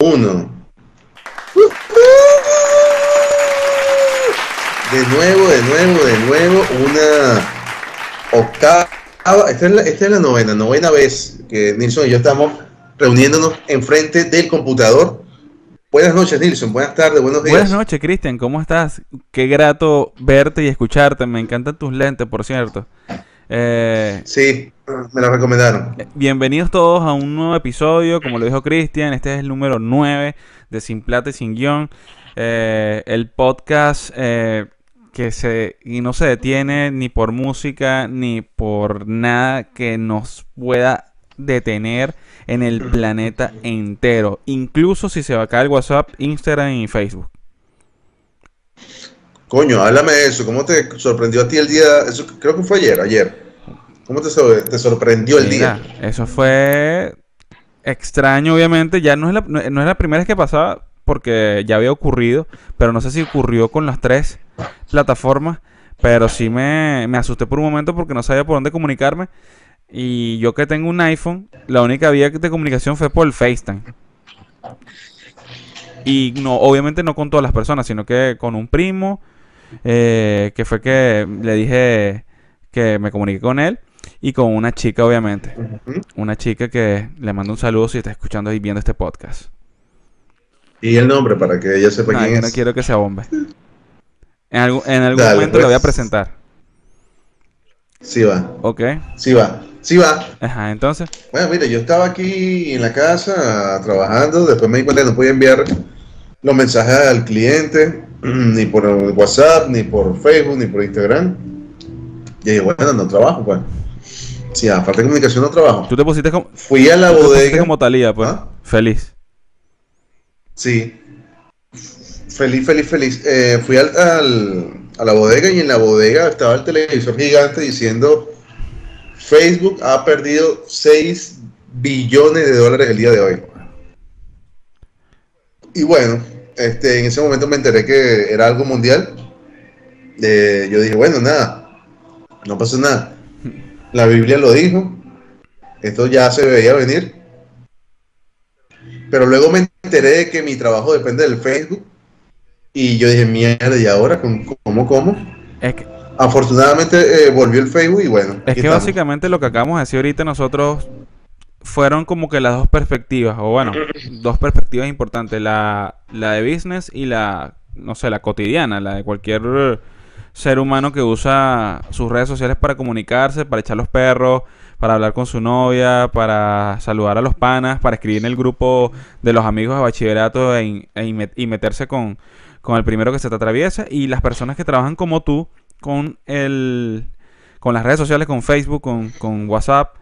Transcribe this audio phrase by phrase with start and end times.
[0.00, 0.48] uno.
[4.92, 7.48] De nuevo, de nuevo, de nuevo, una
[8.30, 8.88] octava.
[9.50, 12.52] Esta es la, novena, novena vez que Nilsson y yo estamos
[12.96, 15.24] reuniéndonos enfrente del computador.
[15.90, 16.72] Buenas noches, Nilsson.
[16.72, 17.54] Buenas tardes, buenos días.
[17.54, 18.38] Buenas noches, Cristian.
[18.38, 19.02] ¿Cómo estás?
[19.32, 21.26] Qué grato verte y escucharte.
[21.26, 22.86] Me encantan tus lentes, por cierto.
[23.48, 24.72] Eh, sí,
[25.12, 25.96] me lo recomendaron.
[26.14, 28.20] Bienvenidos todos a un nuevo episodio.
[28.20, 30.36] Como lo dijo Cristian, este es el número 9
[30.70, 31.88] de Sin Plata y Sin Guión.
[32.36, 34.66] Eh, el podcast eh,
[35.12, 41.14] que se, y no se detiene ni por música ni por nada que nos pueda
[41.38, 42.14] detener
[42.46, 44.40] en el planeta entero.
[44.44, 47.28] Incluso si se va a caer el WhatsApp, Instagram y Facebook.
[49.48, 50.44] Coño, háblame de eso.
[50.44, 52.02] ¿Cómo te sorprendió a ti el día?
[52.06, 53.48] Eso creo que fue ayer, ayer.
[54.06, 55.80] ¿Cómo te, sorprendió el día?
[56.00, 57.14] Eso fue
[57.82, 59.00] extraño, obviamente.
[59.00, 62.46] Ya no es, la, no, es la primera vez que pasaba, porque ya había ocurrido,
[62.76, 64.38] pero no sé si ocurrió con las tres
[64.90, 65.60] plataformas.
[66.00, 69.28] Pero sí me, me asusté por un momento porque no sabía por dónde comunicarme.
[69.90, 73.82] Y yo que tengo un iPhone, la única vía de comunicación fue por el FaceTime.
[76.04, 79.20] Y no, obviamente no con todas las personas, sino que con un primo,
[79.84, 82.24] eh, que fue que le dije
[82.70, 83.78] que me comuniqué con él.
[84.20, 85.54] Y con una chica, obviamente.
[86.16, 89.50] Una chica que le mando un saludo si está escuchando y viendo este podcast.
[90.80, 92.42] ¿Y el nombre para que ella sepa quién es?
[92.42, 93.26] No quiero que sea bomba.
[94.50, 95.94] En, algún, en algún momento le voy a pues.
[95.94, 96.34] presentar.
[98.00, 98.56] Sí va.
[98.62, 98.80] Ok.
[99.16, 99.62] Sí va.
[99.80, 100.26] Sí va.
[100.40, 101.08] Ajá, entonces.
[101.32, 105.16] Bueno, mire, yo estaba aquí en la casa trabajando, después me di cuenta que no
[105.16, 105.64] podía enviar
[106.42, 111.36] los mensajes al cliente, ni por WhatsApp, ni por Facebook, ni por Instagram.
[112.44, 113.60] Y dije, bueno, no trabajo, pues.
[114.52, 115.86] Sí, aparte de comunicación no trabajo.
[115.88, 116.48] Tú te pusiste como.
[116.54, 117.58] Fui a la bodega.
[117.58, 118.28] como Talía, pues.
[118.28, 118.48] ¿Ah?
[118.62, 119.14] Feliz.
[120.54, 120.94] Sí.
[122.28, 123.22] Feliz, feliz, feliz.
[123.24, 123.90] Eh, fui al,
[124.98, 128.32] a la bodega y en la bodega estaba el televisor gigante diciendo
[129.16, 131.38] Facebook ha perdido 6
[131.74, 133.42] billones de dólares el día de hoy.
[135.74, 136.22] Y bueno,
[136.58, 139.14] este, en ese momento me enteré que era algo mundial.
[140.20, 141.86] Eh, yo dije, bueno, nada,
[142.46, 143.14] no pasa nada.
[143.92, 144.94] La Biblia lo dijo.
[145.82, 147.14] Esto ya se veía venir.
[149.10, 151.84] Pero luego me enteré de que mi trabajo depende del Facebook.
[152.72, 154.20] Y yo dije, mierda, ¿y ahora?
[154.20, 155.16] ¿Cómo, cómo?
[155.60, 155.86] Es que...
[156.18, 158.42] Afortunadamente eh, volvió el Facebook y bueno.
[158.44, 160.88] Es que básicamente lo que acabamos de decir ahorita nosotros
[161.60, 163.72] fueron como que las dos perspectivas, o bueno,
[164.22, 169.04] dos perspectivas importantes, la, la de business y la, no sé, la cotidiana, la de
[169.04, 169.80] cualquier
[170.32, 174.42] ser humano que usa sus redes sociales para comunicarse, para echar los perros,
[174.78, 178.92] para hablar con su novia, para saludar a los panas, para escribir en el grupo
[179.22, 182.18] de los amigos de bachillerato e, e y meterse con,
[182.60, 183.86] con el primero que se te atraviesa.
[183.90, 185.48] Y las personas que trabajan como tú
[185.80, 187.08] con el
[187.58, 189.96] con las redes sociales, con Facebook, con, con WhatsApp,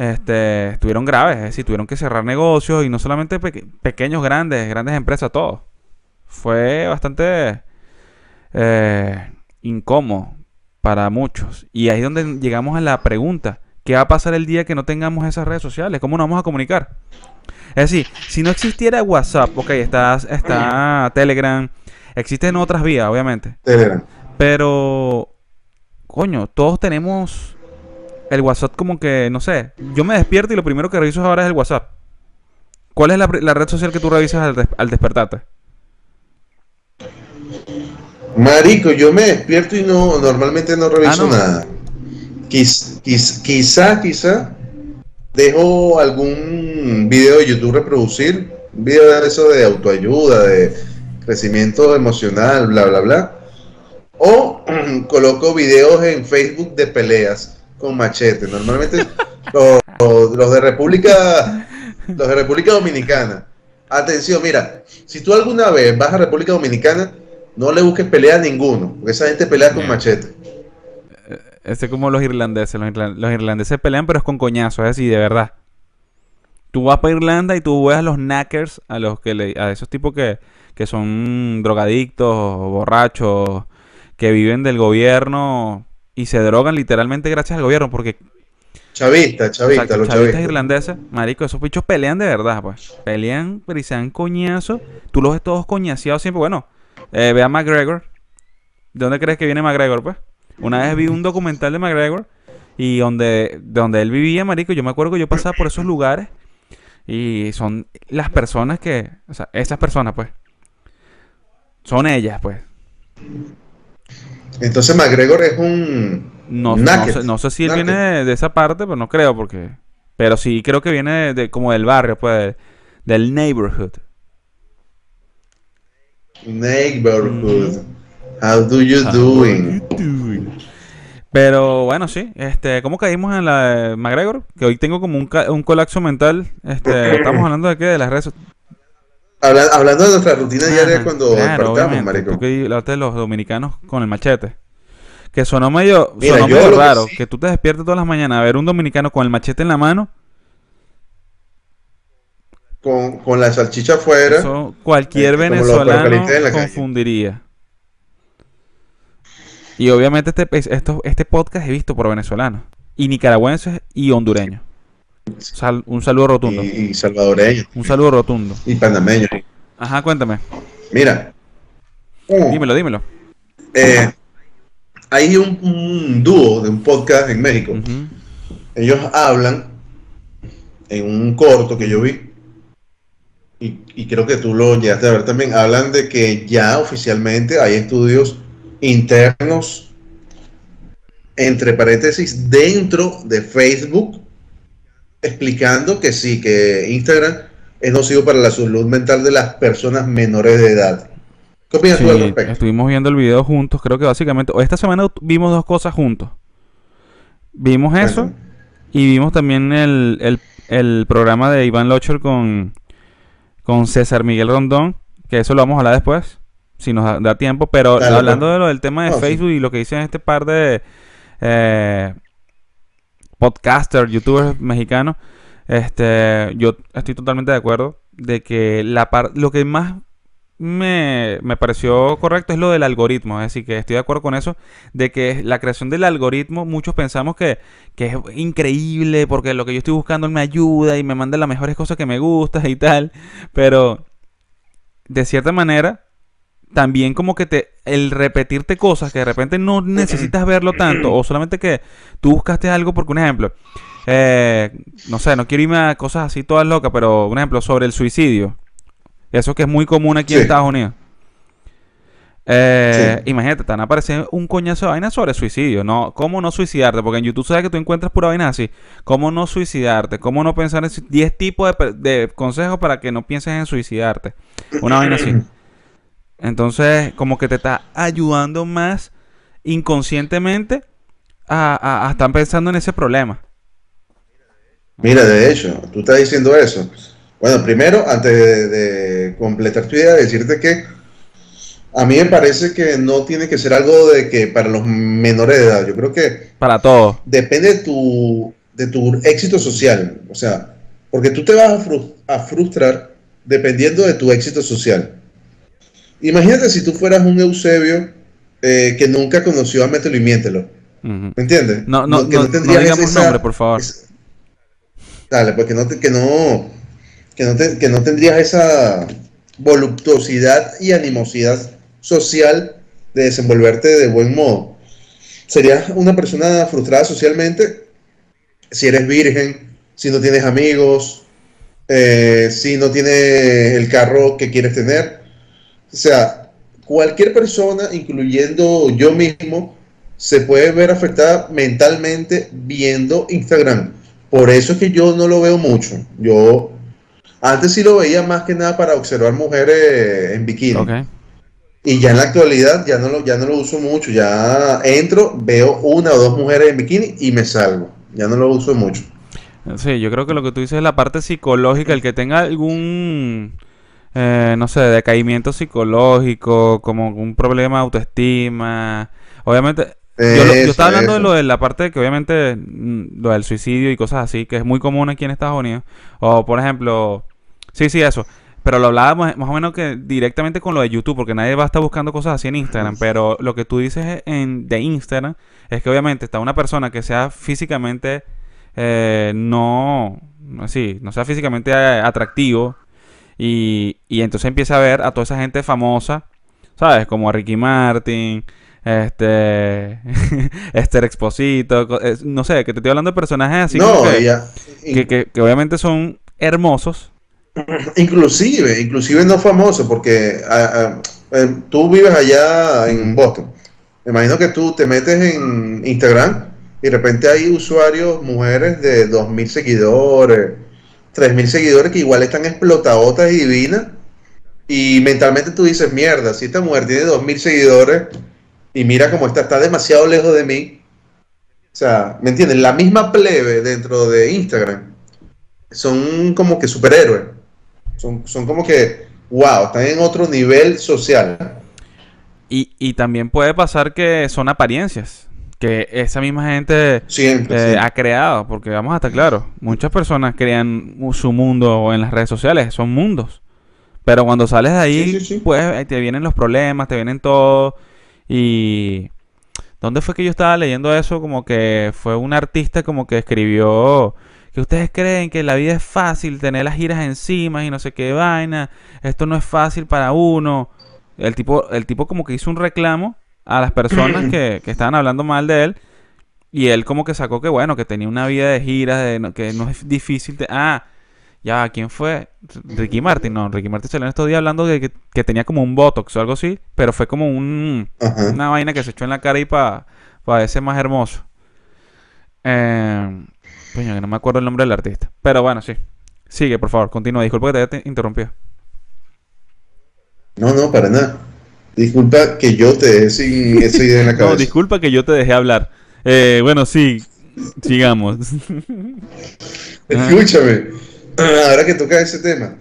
[0.00, 4.94] este, estuvieron graves, es decir, tuvieron que cerrar negocios y no solamente pequeños, grandes, grandes
[4.94, 5.66] empresas, todo.
[6.24, 7.62] Fue bastante
[8.54, 9.30] eh,
[9.60, 10.32] incómodo
[10.80, 11.66] para muchos.
[11.74, 14.74] Y ahí es donde llegamos a la pregunta, ¿qué va a pasar el día que
[14.74, 16.00] no tengamos esas redes sociales?
[16.00, 16.96] ¿Cómo nos vamos a comunicar?
[17.74, 21.68] Es decir, si no existiera WhatsApp, ok, está, está Telegram,
[22.14, 23.58] existen otras vías, obviamente.
[23.64, 24.02] Telegram.
[24.38, 25.28] Pero,
[26.06, 27.58] coño, todos tenemos
[28.30, 31.42] el WhatsApp como que, no sé, yo me despierto y lo primero que reviso ahora
[31.42, 31.90] es el WhatsApp.
[32.94, 35.42] ¿Cuál es la, red social que tú revisas al despertarte?
[38.36, 41.66] Marico, yo me despierto y no normalmente no reviso ah, nada.
[42.48, 44.56] quizá, quizá
[45.34, 50.76] dejo algún video de YouTube reproducir, un video de eso de autoayuda, de
[51.24, 53.38] crecimiento emocional, bla, bla, bla.
[54.18, 54.64] O
[55.08, 58.46] coloco videos en Facebook de peleas con machete.
[58.46, 59.06] Normalmente
[59.52, 61.66] los, los de República,
[62.06, 63.46] los de República Dominicana.
[63.88, 67.12] Atención, mira, si tú alguna vez vas a República Dominicana,
[67.56, 70.28] no le busques pelea a ninguno, porque esa gente pelea con machete.
[71.64, 72.80] Este es como los irlandeses.
[72.80, 75.54] Los, irlandeses pelean, pero es con coñazo, es así, de verdad.
[76.70, 79.72] Tú vas para Irlanda y tú ves a los knackers, a los que le, a
[79.72, 80.38] esos tipos que,
[80.74, 83.64] que son drogadictos, borrachos,
[84.16, 85.89] que viven del gobierno
[86.20, 88.18] y se drogan literalmente gracias al gobierno, porque
[88.92, 92.98] Chavista, chavista, los chavistas irlandeses, marico, esos bichos pelean de verdad, pues.
[93.04, 94.80] Pelean, pero y se dan coñazo.
[95.10, 96.38] Tú los ves todos coñaseados siempre.
[96.38, 96.66] Bueno,
[97.12, 98.04] eh, ve a McGregor.
[98.92, 100.16] ¿De dónde crees que viene McGregor, pues?
[100.58, 102.28] Una vez vi un documental de McGregor
[102.76, 106.28] y donde, donde él vivía, marico, yo me acuerdo que yo pasaba por esos lugares
[107.06, 110.28] Y son las personas que, o sea, esas personas, pues,
[111.84, 112.58] son ellas, pues.
[114.60, 116.30] Entonces McGregor es un...
[116.48, 119.70] No, no, sé, no sé si él viene de, esa parte, pero no creo, porque...
[120.16, 122.56] Pero sí creo que viene de, como del barrio, pues,
[123.04, 123.92] del neighborhood.
[126.44, 127.82] Neighborhood.
[128.42, 129.82] How do you doing?
[131.32, 132.32] Pero bueno, sí.
[132.34, 134.44] Este, ¿cómo caímos en la de McGregor?
[134.58, 136.48] Que hoy tengo como un, un colapso mental.
[136.64, 138.30] Este, estamos hablando de qué, de las redes.
[139.40, 142.38] Hablando de nuestra rutina diaria cuando despertamos, marico.
[142.38, 144.56] Que de los dominicanos con el machete.
[145.32, 147.06] Que sonó medio, sonó medio raro.
[147.16, 149.68] Que, tú te despiertes todas las mañanas a ver un dominicano con el machete en
[149.68, 150.08] la mano.
[152.82, 154.38] Con, con la salchicha afuera.
[154.38, 157.42] Eso cualquier este, venezolano confundiría.
[159.78, 162.62] Y obviamente este, esto, este podcast he visto por venezolanos.
[162.96, 164.60] Y nicaragüenses y hondureños.
[165.86, 166.62] Un saludo rotundo.
[166.62, 167.66] Y, salvadoreños.
[167.74, 168.54] Un saludo rotundo.
[168.66, 169.28] Y panameños.
[169.78, 170.38] Ajá, cuéntame.
[170.92, 171.32] Mira.
[172.28, 173.02] dímelo, dímelo.
[173.74, 174.10] Eh,
[175.10, 177.74] hay un, dúo de un podcast en México.
[178.74, 179.70] Ellos hablan
[180.88, 182.30] en un corto que yo vi.
[183.58, 185.54] Y, y creo que tú lo llegaste a ver también.
[185.54, 188.38] Hablan de que ya oficialmente hay estudios
[188.80, 189.92] internos,
[191.36, 194.20] entre paréntesis, dentro de Facebook,
[195.22, 197.38] explicando que sí, que Instagram
[197.80, 201.10] es nocivo para la salud mental de las personas menores de edad.
[201.68, 202.52] ¿Qué opinas tú al respecto?
[202.52, 206.28] Estuvimos viendo el video juntos, creo que básicamente, esta semana vimos dos cosas juntos.
[207.52, 208.32] Vimos eso
[208.92, 212.74] y vimos también el, el, programa de Iván Locher con,
[213.62, 214.96] con César Miguel Rondón,
[215.28, 216.40] que eso lo vamos a hablar después
[216.80, 219.78] si nos da, tiempo, pero hablando de lo del tema de Facebook y lo que
[219.78, 220.82] dicen este par de
[221.40, 222.14] eh,
[223.40, 225.16] podcasters, youtubers mexicanos,
[225.66, 229.94] este, yo estoy totalmente de acuerdo de que la lo que más
[230.58, 234.34] me, me, pareció correcto es lo del algoritmo, es decir, que estoy de acuerdo con
[234.34, 234.56] eso,
[234.92, 237.58] de que la creación del algoritmo, muchos pensamos que,
[237.94, 241.48] que es increíble porque lo que yo estoy buscando me ayuda y me manda las
[241.48, 243.10] mejores cosas que me gustan y tal,
[243.54, 244.04] pero
[245.08, 246.09] de cierta manera
[246.72, 251.24] también como que te el repetirte cosas que de repente no necesitas verlo tanto o
[251.24, 251.80] solamente que
[252.20, 253.52] tú buscaste algo porque un ejemplo
[254.06, 254.70] eh,
[255.08, 257.92] no sé no quiero irme a cosas así todas locas pero un ejemplo sobre el
[257.92, 258.56] suicidio
[259.32, 260.92] eso que es muy común aquí en Estados Unidos
[262.52, 265.84] eh, Imagínate, te van a aparecer un coñazo de vaina sobre suicidio.
[265.84, 267.00] No, ¿Cómo no suicidarte?
[267.00, 268.70] Porque en YouTube sabes que tú encuentras pura vaina así.
[269.04, 270.18] ¿Cómo no suicidarte?
[270.18, 274.34] ¿Cómo no pensar en 10 tipos de, de consejos para que no pienses en suicidarte?
[274.82, 275.32] Una vaina así.
[276.42, 279.12] Entonces, como que te está ayudando más
[279.62, 280.82] inconscientemente
[281.48, 283.40] a, estar pensando en ese problema.
[284.96, 286.88] Mira, de hecho, tú estás diciendo eso.
[287.40, 288.32] Bueno, primero, antes
[288.70, 290.84] de, completar tu idea, decirte que
[291.94, 295.58] a mí me parece que no tiene que ser algo de que para los menores
[295.58, 295.86] de edad.
[295.86, 296.50] Yo creo que...
[296.58, 297.16] Para todos.
[297.24, 300.20] Depende de tu, de tu éxito social.
[300.28, 300.74] O sea,
[301.10, 301.86] porque tú te vas
[302.28, 303.14] a frustrar
[303.44, 305.19] dependiendo de tu éxito social.
[306.22, 308.10] Imagínate si tú fueras un Eusebio
[308.62, 310.68] eh, que nunca conoció a Mételo y Miéntelo.
[311.02, 311.88] ¿Me entiendes?
[311.88, 313.80] No, no, que no, tendrías digamos nombre, por favor.
[315.30, 316.70] dale, porque no, que no,
[317.34, 319.06] que no, que no tendrías esa
[319.56, 321.58] voluptuosidad y animosidad
[322.00, 322.76] social
[323.14, 324.76] de desenvolverte de buen modo.
[325.46, 327.88] Serías una persona frustrada socialmente
[328.70, 331.26] si eres virgen, si no tienes amigos,
[331.88, 335.19] eh, si no tienes el carro que quieres tener
[335.92, 336.50] o sea,
[336.84, 339.76] cualquier persona, incluyendo yo mismo,
[340.16, 343.92] se puede ver afectada mentalmente viendo Instagram.
[344.28, 345.96] Por eso es que yo no lo veo mucho.
[346.18, 346.72] Yo
[347.40, 351.06] antes sí lo veía más que nada para observar mujeres en bikini.
[351.82, 354.10] Y ya en la actualidad ya no lo, ya no lo uso mucho.
[354.10, 357.90] Ya entro, veo una o dos mujeres en bikini y me salgo.
[358.14, 359.02] Ya no lo uso mucho.
[359.76, 362.40] Sí, yo creo que lo que tú dices es la parte psicológica, el que tenga
[362.40, 363.54] algún
[364.14, 369.10] eh, no sé, decaimiento psicológico, como un problema de autoestima.
[369.44, 373.44] Obviamente, yo, estaba hablando de lo de la parte de que obviamente mm, lo del
[373.44, 375.82] suicidio y cosas así, que es muy común aquí en Estados Unidos.
[376.18, 377.24] O por ejemplo,
[377.72, 378.26] sí, sí, eso.
[378.62, 381.62] Pero lo hablábamos más o menos que directamente con lo de YouTube, porque nadie va
[381.62, 382.96] a estar buscando cosas así en Instagram.
[382.98, 385.34] Pero lo que tú dices en, de Instagram
[385.70, 388.22] es que obviamente está una persona que sea físicamente
[388.76, 390.20] eh, no,
[390.60, 392.76] así, no sea físicamente eh, atractivo
[393.42, 396.26] y, y entonces empieza a ver a toda esa gente famosa,
[396.78, 397.06] ¿sabes?
[397.06, 398.44] Como a Ricky Martin,
[398.84, 399.98] este
[400.74, 401.88] Esther Exposito,
[402.22, 406.20] no sé, que te estoy hablando de personajes así no, que, que, que, obviamente son
[406.38, 407.12] hermosos.
[407.96, 411.00] Inclusive, inclusive no famosos, porque ah,
[411.32, 413.50] eh, tú vives allá en Boston.
[414.04, 416.50] Me imagino que tú te metes en Instagram
[416.82, 420.50] y de repente hay usuarios, mujeres de 2.000 seguidores,
[421.14, 423.88] 3.000 seguidores que igual están explotadotas y divinas.
[424.68, 428.02] Y mentalmente tú dices, mierda, si esta mujer tiene 2.000 seguidores
[428.72, 430.80] y mira cómo está, está demasiado lejos de mí.
[431.72, 432.58] O sea, ¿me entiendes?
[432.58, 434.94] La misma plebe dentro de Instagram
[435.70, 437.22] son como que superhéroes.
[437.96, 441.36] Son, son como que, wow, están en otro nivel social.
[442.48, 445.29] Y, y también puede pasar que son apariencias
[445.60, 450.34] que esa misma gente Siempre, eh, ha creado, porque vamos a estar claros, muchas personas
[450.34, 453.42] crean su mundo en las redes sociales, son mundos.
[454.02, 457.76] Pero cuando sales de ahí, pues te vienen los problemas, te vienen todo.
[458.26, 459.10] Y.
[459.82, 461.20] ¿Dónde fue que yo estaba leyendo eso?
[461.20, 464.14] Como que fue un artista como que escribió
[464.52, 467.92] que ustedes creen que la vida es fácil, tener las giras encima y no sé
[467.92, 468.70] qué vaina.
[469.02, 470.70] Esto no es fácil para uno.
[471.18, 473.16] El tipo, el tipo como que hizo un reclamo
[473.50, 475.76] a las personas que, que estaban hablando mal de él.
[476.52, 479.52] Y él como que sacó que bueno, que tenía una vida de giras, de, que
[479.52, 480.36] no es difícil.
[480.36, 480.84] De, ah,
[481.42, 482.28] ya, ¿quién fue?
[482.64, 485.74] Ricky Martin, no, Ricky Martin salió en estos días hablando de que, tenía como un
[485.74, 487.88] botox o algo así, pero fue como un,
[488.32, 489.86] una vaina que se echó en la cara y para
[490.24, 491.24] pa verse más hermoso.
[492.44, 493.26] Eh,
[494.00, 495.10] no me acuerdo el nombre del artista.
[495.22, 495.76] Pero bueno, sí.
[496.28, 497.22] Sigue, por favor, continúa.
[497.22, 498.22] Disculpa que te interrumpí.
[500.36, 501.18] No, no, para nada.
[501.80, 504.34] Disculpa que yo te dejé sin esa idea en la cabeza.
[504.34, 505.70] no, disculpa que yo te dejé hablar.
[506.04, 507.02] Eh, bueno, sí,
[507.66, 508.18] sigamos.
[509.88, 510.66] Escúchame.
[511.16, 512.54] Ahora que toca ese tema,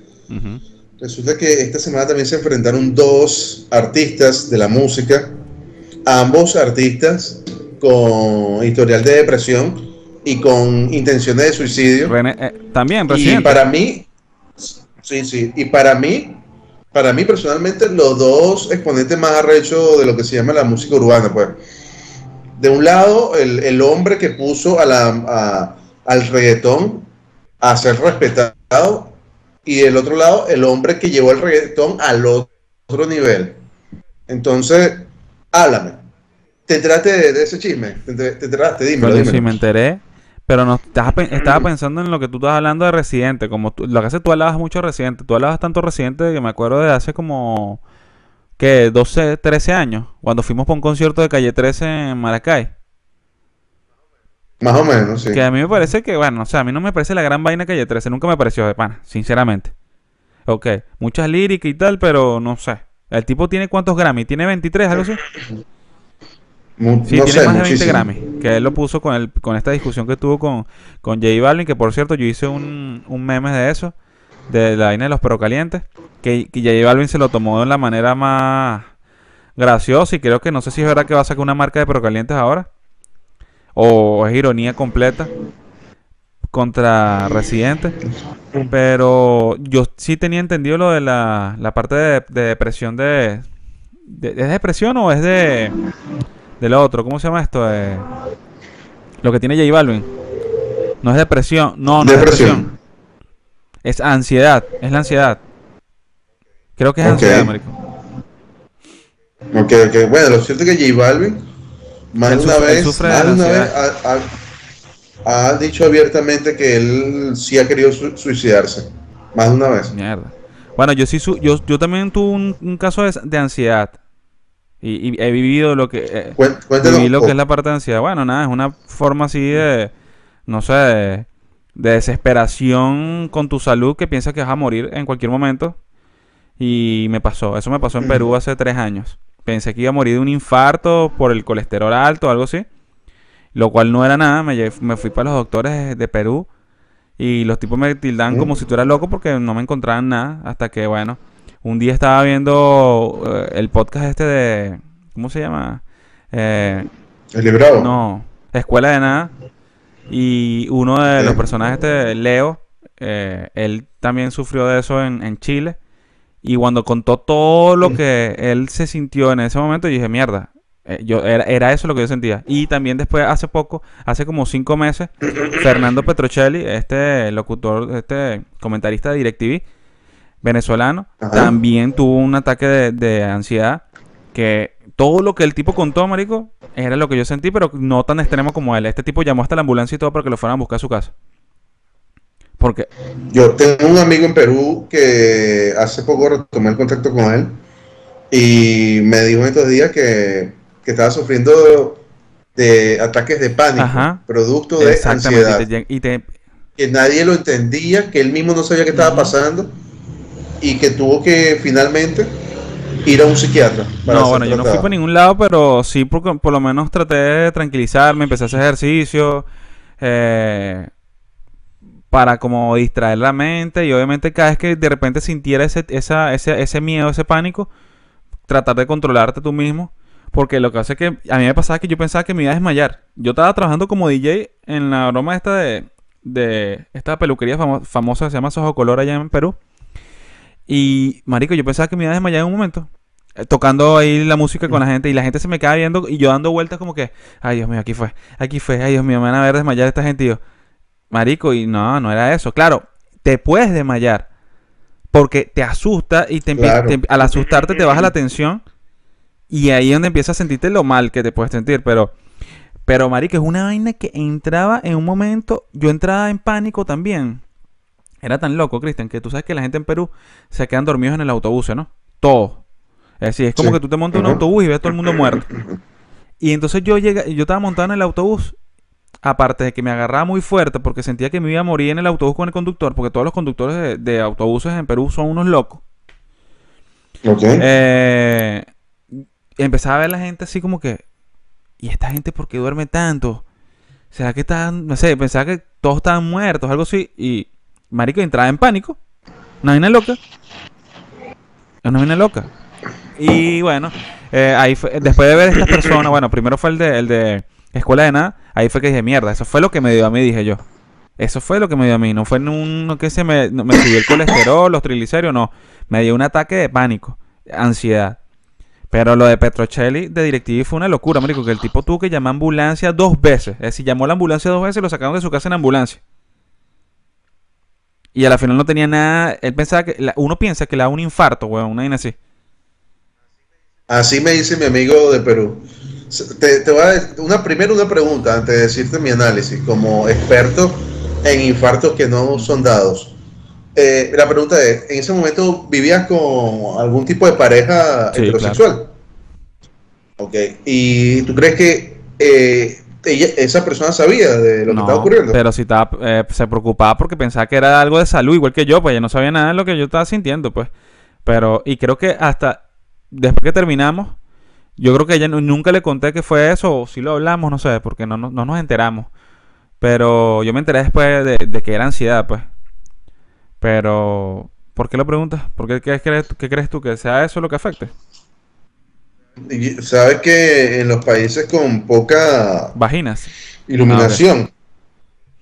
[1.01, 5.29] resulta que esta semana también se enfrentaron dos artistas de la música,
[6.05, 7.43] ambos artistas
[7.81, 9.85] con historial de depresión
[10.23, 12.17] y con intenciones de suicidio.
[12.17, 13.41] Eh, también, reciente.
[13.41, 14.07] Y para mí,
[15.01, 16.38] sí, sí, y para mí,
[16.91, 20.95] para mí personalmente, los dos exponentes más arrechos de lo que se llama la música
[20.95, 21.49] urbana, pues.
[22.59, 27.05] De un lado, el, hombre que puso a la, al reggaetón
[27.59, 29.13] a ser respetado
[29.63, 33.53] y del otro lado el hombre que llevó el reggaetón al otro nivel.
[34.27, 34.93] Entonces,
[35.51, 35.93] háblame.
[36.65, 37.95] ¿Te enteraste de, ese chisme?
[38.05, 38.85] ¿Te, enteraste?
[38.85, 39.99] Dímelo, Sí, me enteré.
[40.49, 43.49] Pero no estaba, estaba pensando en lo que tú estás hablando de Residente.
[43.49, 45.23] Como lo que hace tú hablabas mucho de Residente.
[45.23, 47.83] Tú hablabas tanto Residente que me acuerdo de hace como...
[48.57, 50.07] que 12, 13 años.
[50.23, 52.71] Cuando fuimos por un concierto de Calle 13 en Maracay.
[54.61, 55.33] Más o menos, sí.
[55.33, 57.21] Que a mí me parece que, bueno, o sea, a mí no me parece la
[57.21, 59.73] gran vaina Calle 13, nunca me pareció de pana, sinceramente.
[60.47, 60.65] Ok,
[60.97, 62.79] muchas líricas y tal, pero no sé.
[63.11, 64.25] ¿El tipo tiene cuántos Grammy?
[64.25, 65.13] ¿Tiene 23, algo así?
[66.79, 68.13] sí, tiene más de 20 Grammy.
[68.41, 70.65] Que él lo puso con, el, con esta discusión que tuvo con,
[71.01, 73.93] con J Balvin, que por cierto yo hice un, un meme de eso,
[74.49, 75.83] de la vaina de los perros calientes,
[76.21, 78.83] que, que J Balvin se lo tomó de la manera más
[79.55, 81.79] graciosa y creo que no sé si es verdad que va a sacar una marca
[81.79, 82.69] de perros calientes ahora
[83.73, 85.27] o es ironía completa
[86.51, 87.93] contra Residente.
[88.71, 93.41] Pero yo sí tenía entendido lo de la, la parte de, depresión de,
[94.21, 95.71] ¿Es depresión o es de.
[96.59, 97.03] De lo otro?
[97.03, 97.67] ¿Cómo se llama esto?
[97.71, 97.97] Eh,
[99.21, 100.03] lo que tiene J Balvin.
[101.01, 101.75] No es depresión.
[101.77, 102.77] No, no es depresión.
[103.83, 104.65] Es ansiedad.
[104.81, 105.39] Es la ansiedad.
[106.75, 107.65] Creo que es ansiedad, marico.
[109.53, 110.09] Ok, ok.
[110.09, 111.49] Bueno, lo cierto es que J Balvin
[112.13, 113.01] más de una vez,
[115.25, 118.89] ha, dicho abiertamente que él sí ha querido suicidarse.
[119.35, 119.93] Más de una vez.
[119.93, 120.33] Mierda.
[120.75, 123.91] Bueno, yo sí yo, yo también tuve un, caso de, ansiedad.
[124.81, 127.99] Y, he vivido lo que eh, lo que es la parte de ansiedad.
[127.99, 129.91] Bueno, nada, es una forma así de
[130.45, 131.25] no sé, de,
[131.75, 135.75] desesperación con tu salud que piensas que vas a morir en cualquier momento.
[136.57, 139.19] Y me pasó, eso me pasó en Perú hace tres años
[139.49, 142.65] pensé que iba a morir de un infarto por el colesterol alto o algo así.
[143.53, 144.43] Lo cual no era nada.
[144.43, 146.47] Me, me fui para los doctores de, Perú.
[147.17, 150.41] Y los tipos me tildan como si tú eras loco porque no me encontraban nada.
[150.45, 151.17] Hasta que, bueno,
[151.61, 154.79] un día estaba viendo eh, el podcast este de.
[155.13, 155.83] ¿Cómo se llama?
[156.31, 156.85] Eh,
[157.33, 157.83] el librado.
[157.83, 158.23] No,
[158.53, 159.29] Escuela de Nada.
[160.09, 162.61] Y uno de los personajes, este, Leo,
[162.97, 165.77] eh, él también sufrió de eso en, en Chile.
[166.41, 170.51] Y cuando contó todo lo que él se sintió en ese momento, yo dije, mierda,
[170.85, 172.43] eh, yo, era, eso lo que yo sentía.
[172.47, 175.09] Y también después, hace poco, hace como cinco meses,
[175.61, 179.63] Fernando Petrocelli, este locutor, este comentarista de DirecTV,
[180.41, 183.83] venezolano, también tuvo un ataque de, ansiedad
[184.33, 188.03] que todo lo que el tipo contó, marico, era lo que yo sentí, pero no
[188.03, 188.85] tan extremo como él.
[188.85, 190.79] Este tipo llamó hasta la ambulancia y todo para que lo fueran a buscar a
[190.79, 191.13] su casa.
[192.57, 192.87] Porque
[193.31, 197.47] yo tengo un amigo en Perú que hace poco retomé el contacto con él
[198.31, 200.51] y me dijo en estos días que,
[200.83, 201.97] que estaba sufriendo
[202.55, 204.21] de ataques de pánico, Ajá.
[204.27, 205.59] producto de ansiedad.
[205.61, 206.23] y te- y te-
[206.75, 209.69] que nadie lo entendía, que él mismo no sabía qué estaba pasando
[210.61, 212.27] y que tuvo que finalmente
[213.05, 213.85] ir a un psiquiatra.
[214.05, 216.91] para No, bueno, yo no fui por ningún lado, pero sí por, por lo menos
[216.91, 219.45] traté de tranquilizarme, empecé a hacer ejercicio,
[220.01, 220.87] eh,
[222.09, 226.33] para como distraer la mente y obviamente cada vez que de repente sintiera ese, esa,
[226.33, 227.69] ese, ese miedo, ese pánico,
[228.47, 229.93] tratar de controlarte tú mismo,
[230.31, 232.43] porque lo que hace es que a mí me pasaba que yo pensaba que me
[232.43, 233.01] iba a desmayar.
[233.15, 235.85] Yo estaba trabajando como DJ en la broma esta de,
[236.23, 239.55] de esta peluquería famo- famosa que se llama Sojo Color allá en Perú.
[240.71, 242.87] Y, marico, yo pensaba que me iba a desmayar en un momento.
[243.33, 246.07] eh, Tocando ahí la música con la gente y la gente se me queda viendo
[246.07, 247.11] y yo dando vueltas como que,
[247.41, 249.87] ay Dios mío, aquí fue, aquí fue, ay Dios mío, me van a ver desmayar
[249.87, 250.39] esta gente y yo,
[251.09, 252.51] marico, y no, no era eso.
[252.53, 252.83] Claro,
[253.23, 254.29] te puedes desmayar
[255.09, 256.87] porque te asusta y te, Claro.
[256.87, 258.61] te- al asustarte te baja la tensión
[259.47, 262.13] y ahí es donde empiezas a sentirte lo mal que te puedes sentir, pero,
[262.85, 267.41] pero marico, es una vaina que entraba en un momento, yo entraba en pánico también.
[268.21, 270.09] Era tan loco, Cristian, que tú sabes que la gente en Perú
[270.49, 271.89] se quedan dormidos en el autobús, ¿no?
[272.19, 272.59] Todos.
[273.19, 273.73] Es decir, es como Sí.
[273.73, 275.45] que tú te montas en un autobús y ves a todo el mundo muerto.
[276.39, 278.55] Y entonces yo llegué, yo estaba montado en el autobús,
[279.21, 281.99] aparte de que me agarraba muy fuerte porque sentía que me iba a morir en
[281.99, 285.27] el autobús con el conductor, porque todos los conductores de, de autobuses en Perú son
[285.27, 285.81] unos locos.
[287.25, 287.41] Ok.
[287.43, 288.63] Eh,
[289.57, 291.05] empezaba a ver la gente así como que,
[291.77, 293.43] ¿y esta gente por qué duerme tanto?
[294.09, 297.11] ¿Será que están, no sé, pensaba que todos estaban muertos, algo así?
[297.17, 297.49] Y,
[297.89, 298.97] marico, entraba en pánico.
[299.63, 300.15] Una vaina loca.
[301.83, 302.45] Una vaina loca.
[303.17, 303.91] Y bueno,
[304.31, 307.45] eh, ahí fue, después de ver estas personas, bueno, primero fue el de, el de
[307.73, 310.09] Escuela de Nada, ahí fue que dije, mierda, eso fue lo que me dio a
[310.09, 310.57] mí, dije yo.
[311.17, 313.49] Eso fue lo que me dio a mí, no fue en un, que se me,
[313.49, 315.51] me subió el colesterol, los triglicéridos, no.
[315.89, 317.17] Me dio un ataque de pánico,
[317.51, 318.19] ansiedad.
[318.89, 322.09] Pero lo de Petrocelli de DirecTV fue una locura, marico, que el tipo tuvo que
[322.09, 323.55] llamar ambulancia dos veces.
[323.55, 325.53] Es decir, llamó a la ambulancia dos veces y lo sacaron de su casa en
[325.53, 326.01] ambulancia.
[328.19, 329.37] Y a la final no tenía nada.
[329.41, 329.95] Él pensaba que.
[329.97, 332.13] la- uno piensa que le da un infarto, weón, una así.
[333.87, 335.63] Así me dice mi amigo de Perú.
[336.37, 340.69] Te, te voy a una, primero una pregunta antes de decirte mi análisis como experto
[341.23, 343.15] en infartos que no son dados.
[343.73, 348.89] Eh, la pregunta es, ¿en ese momento vivías con algún tipo de pareja Sí, heterosexual?
[350.17, 350.35] Ok.
[350.65, 355.31] ¿Y tú crees que eh, ella- esa persona sabía de lo que estaba ocurriendo?
[355.31, 358.65] Pero si estaba, eh, se preocupaba porque pensaba que era algo de salud, igual que
[358.65, 360.69] yo, pues ella no sabía nada de lo que yo estaba sintiendo, pues.
[361.23, 362.69] Pero, y creo que hasta
[363.11, 364.09] después que terminamos,
[364.77, 367.51] yo creo que ella nu- nunca le conté que fue eso, o si lo hablamos,
[367.51, 369.07] no sé, porque no, no, no nos enteramos.
[369.79, 372.41] Pero yo me enteré después de, de que era ansiedad, pues.
[373.59, 375.41] Pero, ¿por qué lo preguntas?
[375.55, 377.89] ¿Por qué, qué crees, qué crees tú que sea eso lo que afecte?
[379.81, 383.27] Sabes que en los países con poca Vaginas.
[383.67, 384.51] iluminación,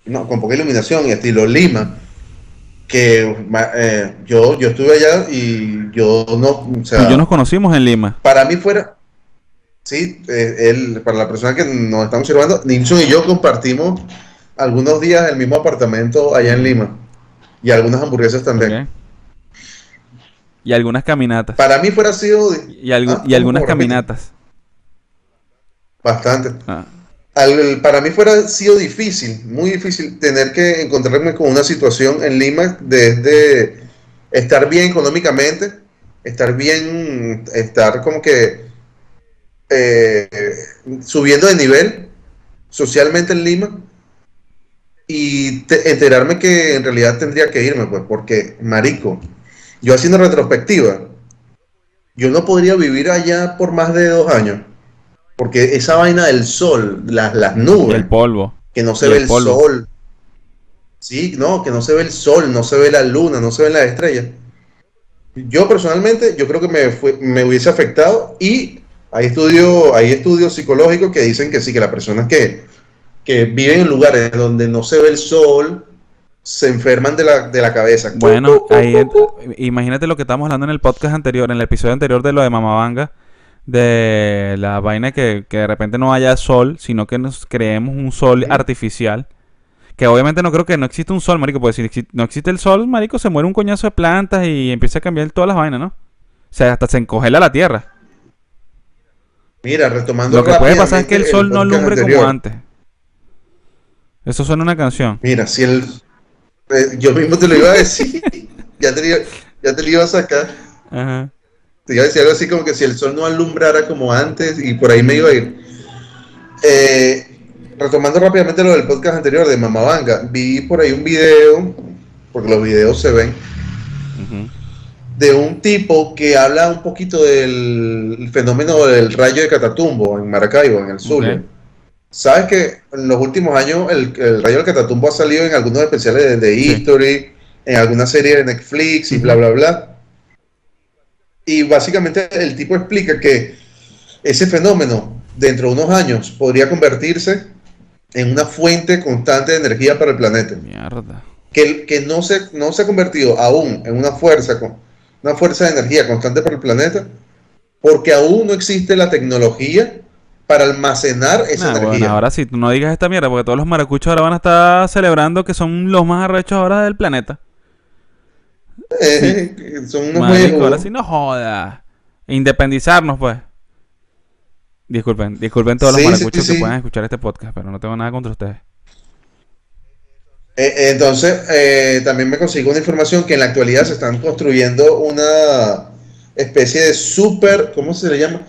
[0.05, 1.97] no, con poca iluminación y estilo Lima,
[2.87, 3.35] que
[3.75, 7.85] eh, yo, yo estuve allá y yo no, o sea, y yo nos conocimos en
[7.85, 8.17] Lima.
[8.21, 8.95] para mí fuera,
[9.83, 14.01] sí, eh, él, para la persona que nos está observando, Nilsson y yo compartimos
[14.55, 16.97] algunos días el mismo apartamento allá en Lima
[17.61, 18.87] y algunas hamburguesas también.
[20.67, 21.55] Y algunas caminatas.
[21.55, 24.31] Para mí fuera sido Y, algu- Ah, y algunas caminatas.
[26.03, 26.49] bastante.
[26.67, 26.83] Ah,
[27.35, 32.37] Al- para mí fuera sido difícil, muy difícil tener que encontrarme con una situación en
[32.37, 33.77] Lima desde
[34.31, 35.71] estar bien económicamente,
[36.25, 38.65] estar bien, estar como que
[39.69, 40.27] eh,
[41.01, 42.09] subiendo de nivel
[42.69, 43.79] socialmente en Lima
[45.07, 49.21] y te- enterarme que en realidad tendría que irme, pues, porque, marico,
[49.81, 51.01] yo haciendo retrospectiva,
[52.15, 54.61] yo no podría vivir allá por más de dos años.
[55.35, 58.53] Porque esa vaina del sol, las, las nubes, el polvo.
[58.73, 59.87] que no se ve el sol.
[60.99, 63.61] Sí, no, que no se ve el sol, no se ve la luna, no se
[63.63, 64.25] ven las estrellas.
[65.35, 68.79] Yo personalmente, yo creo que me, fue- me hubiese afectado y
[69.11, 72.65] hay estudios, hay estudios psicológicos que dicen que sí, que las personas que,
[73.23, 75.85] que viven en lugares donde no se ve el sol
[76.47, 78.13] se enferman de la, de la cabeza.
[78.15, 78.95] Bueno, ahí
[79.57, 82.41] imagínate lo que estábamos hablando en el podcast anterior, en el episodio anterior de lo
[82.41, 83.11] de Mamabanga,
[83.65, 88.13] de la vaina que, que de repente no haya sol, sino que nos creemos un
[88.13, 89.27] sol artificial.
[89.97, 92.59] Que obviamente no creo que no existe un sol, marico, porque si no existe el
[92.59, 95.81] sol, marico, se muere un coñazo de plantas y empieza a cambiar todas las vainas,
[95.81, 95.87] ¿no?
[95.87, 95.93] O
[96.49, 97.93] sea, hasta se encongela la tierra.
[99.63, 102.09] Mira, retomando Lo que puede pasar es que el sol no anterior.
[102.09, 102.53] como antes.
[104.23, 105.19] Eso suena una canción.
[105.21, 105.83] Mira, si el,
[106.99, 108.21] yo mismo te lo iba a decir.
[108.79, 109.25] ya, te, lo-
[109.63, 110.47] ya te lo iba a sacar.
[110.91, 111.29] Ajá.
[111.85, 114.59] Te iba a decir algo así como que si el sol no alumbrara como antes
[114.59, 115.57] y por ahí me iba a ir.
[116.63, 117.25] Eh,
[117.77, 121.75] retomando rápidamente lo del podcast anterior de Mamabanga, vi por ahí un video,
[122.33, 123.33] porque los videos se ven,
[125.17, 130.79] de un tipo que habla un poquito del fenómeno del rayo de Catatumbo en Maracaibo,
[130.79, 131.23] en el sur.
[132.09, 135.83] Sabes que en los últimos años el, el rayo del Catatumbo ha salido en algunos
[135.83, 136.71] especiales de, de Sí.
[136.71, 137.31] History,
[137.65, 139.97] en alguna serie de Netflix y bla, bla, bla.
[141.45, 143.55] Y básicamente el tipo explica que
[144.23, 147.45] ese fenómeno dentro de unos años podría convertirse
[148.13, 151.23] en una fuente constante de energía para el planeta Mierda.
[151.51, 154.75] que, que no, se, no se ha convertido aún en una fuerza, con-
[155.21, 157.05] una fuerza de energía constante para el planeta,
[157.81, 160.01] porque aún no existe la tecnología
[160.47, 161.87] para almacenar esa Nah, energía.
[161.87, 164.37] bueno, ahora sí, tú no digas esta mierda, porque todos los maracuchos ahora van a
[164.37, 167.39] estar celebrando que son los más arrechos ahora del planeta.
[169.01, 171.83] Eh, son unos Marico, ahora sí no joda.
[172.27, 173.37] Independizarnos, pues.
[174.87, 176.53] Disculpen, disculpen todos Sí, los sí, maracuchos sí.
[176.53, 178.57] que puedan escuchar este podcast, pero no tengo nada contra ustedes.
[180.55, 184.97] Eh, entonces, eh, también me consigo una información que en la actualidad se están construyendo
[184.99, 185.89] una
[186.35, 188.41] especie de super, ¿cómo se le llama?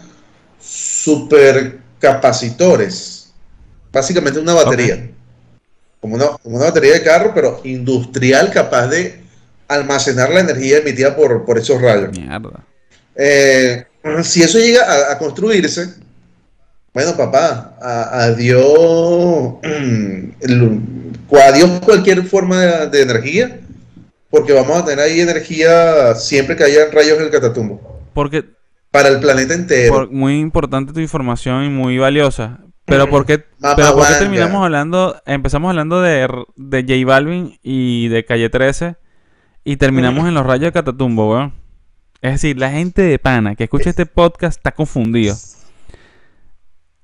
[1.98, 3.32] Supercapacitores.
[3.92, 5.10] Básicamente una batería.
[6.00, 9.20] Como, una, como una batería de carro, pero industrial capaz de
[9.66, 12.16] almacenar la energía emitida por, por esos rayos.
[12.16, 12.64] Mierda.
[13.16, 13.84] Eh,
[14.22, 15.94] si eso llega a, a construirse,
[16.94, 17.76] bueno, papá,
[18.12, 19.54] adiós,
[21.30, 23.60] adiós cualquier forma de, de energía,
[24.30, 28.44] porque vamos a tener ahí energía siempre que haya rayos en el catatumbo, Porque
[28.90, 29.92] para el planeta entero.
[29.92, 32.60] por- muy importante tu información y muy valiosa.
[32.84, 33.38] Pero ¿por qué,
[33.76, 38.96] pero por qué terminamos hablando, empezamos hablando de, de J Balvin y de Calle 13
[39.64, 41.54] y terminamos en los rayos de Catatumbo, weón?
[42.22, 45.36] Es decir, la gente de pana que escucha este podcast está confundido.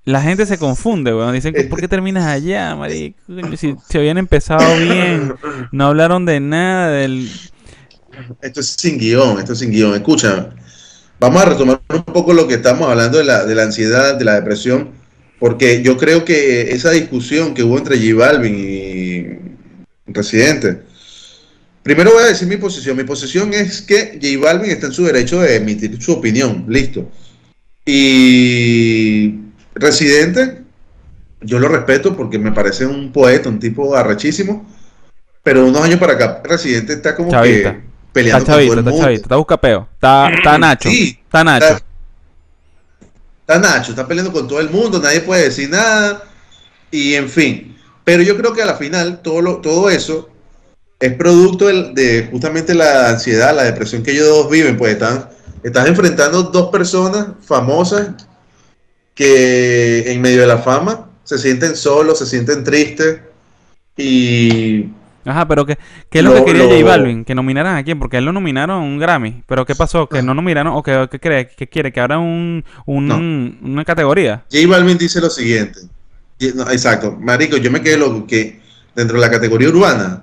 [0.04, 1.32] La gente se confunde, weón.
[1.32, 3.18] Dicen, ¿por qué terminas allá, marico?
[3.56, 5.34] Si, si habían empezado bien,
[5.72, 7.30] no hablaron de nada del...
[8.42, 9.94] Esto es sin guion, esto es sin guion.
[9.94, 10.48] Escúchame,
[11.24, 14.24] vamos a retomar un poco lo que estamos hablando de la, de la ansiedad, de
[14.24, 14.90] la depresión,
[15.38, 19.38] porque yo creo que esa discusión que hubo entre J Balvin y
[20.06, 20.82] Residente,
[21.82, 22.96] primero voy a decir mi posición.
[22.96, 27.10] Mi posición es que J Balvin está en su derecho de emitir su opinión, listo.
[27.86, 29.36] Y
[29.74, 30.58] Residente,
[31.40, 34.68] yo lo respeto porque me parece un poeta, un tipo arrechísimo,
[35.42, 37.72] pero unos años para acá, Residente está como Chavista.
[37.72, 39.04] que peleando Está con todo chavito, el está mundo.
[39.04, 39.88] chavito, está buscapeo.
[39.94, 40.88] Está, está Nacho.
[40.88, 41.66] Sí, Está Nacho.
[41.66, 41.84] está-
[43.46, 46.22] Está Nacho, está peleando con todo el mundo, nadie puede decir nada,
[46.90, 47.76] y en fin.
[48.02, 50.30] Pero yo creo que a la final todo, lo, todo eso
[50.98, 55.28] es producto de justamente la ansiedad, la depresión que ellos dos viven, pues están,
[55.62, 58.08] estás enfrentando dos personas famosas
[59.14, 63.20] que en medio de la fama se sienten solos, se sienten tristes
[63.96, 64.86] y
[65.24, 65.78] Ajá, pero ¿qué,
[66.10, 67.24] qué es lo, Lo- que quería lo- J Balvin?
[67.24, 69.42] Que nominaran a quién, porque él lo nominaron a un Grammy.
[69.46, 70.08] Pero ¿qué pasó?
[70.08, 71.92] ¿Que no nominaron o que, que cree, que quiere?
[71.92, 73.16] ¿Que habrá un, un- No.
[73.16, 74.44] una categoría?
[74.52, 75.80] J Balvin dice lo siguiente.
[76.54, 78.60] No, exacto, Marico, yo me quedé loco que
[78.94, 80.22] dentro de la categoría urbana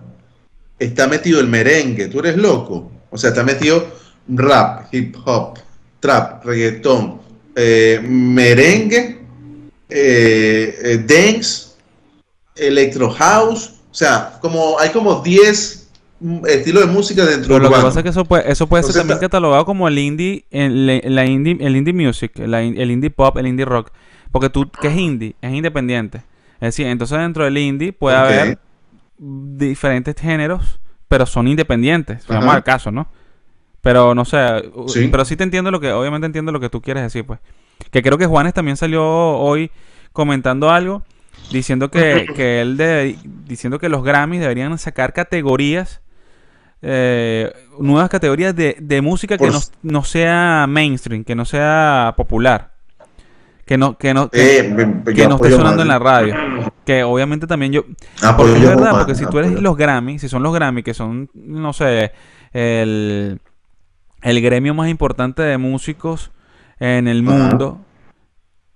[0.77, 2.07] está metido el merengue.
[2.07, 2.91] ¿Tú eres loco?
[3.09, 3.87] O sea, está metido
[4.27, 5.57] rap, hip hop,
[5.99, 7.21] trap, reggaetón,
[7.55, 9.19] eh, merengue,
[9.89, 11.71] eh, eh, dance,
[12.55, 13.73] electro house.
[13.91, 15.89] O sea, como hay como 10
[16.21, 17.83] mm, estilos de música dentro de lo que urbano.
[17.89, 21.01] pasa es que eso puede, eso puede ser también está- catalogado como el indie, el,
[21.13, 23.91] la indie, el indie music, la el indie pop, el indie rock.
[24.31, 25.35] Porque tú, ¿qué es indie?
[25.41, 26.19] Es independiente.
[26.55, 28.59] Es decir, entonces dentro del indie puede haber
[29.17, 32.25] diferentes géneros, pero son independientes.
[32.27, 33.07] Vamos al caso, ¿no?
[33.81, 34.37] Pero no sé,
[34.87, 35.07] Sí.
[35.11, 37.39] pero sí te entiendo lo que, obviamente entiendo lo que tú quieres decir, pues.
[37.91, 39.71] Que creo que Juanes también salió hoy
[40.13, 41.03] comentando algo,
[41.51, 46.01] diciendo que, que él debe- diciendo que los Grammys deberían sacar categorías,
[46.81, 52.71] eh, nuevas categorías de, de música que no, no sea mainstream, que no sea popular.
[53.65, 56.35] Que no, que no, que, Eh, me- que no esté sonando en la radio.
[56.85, 57.85] Que obviamente también yo,
[58.35, 59.61] porque es verdad, porque si tú eres apoyo.
[59.63, 62.11] los Grammy, si son los Grammy, que son, no sé,
[62.51, 63.39] el,
[64.23, 66.31] el gremio más importante de músicos
[66.79, 67.79] en el mundo,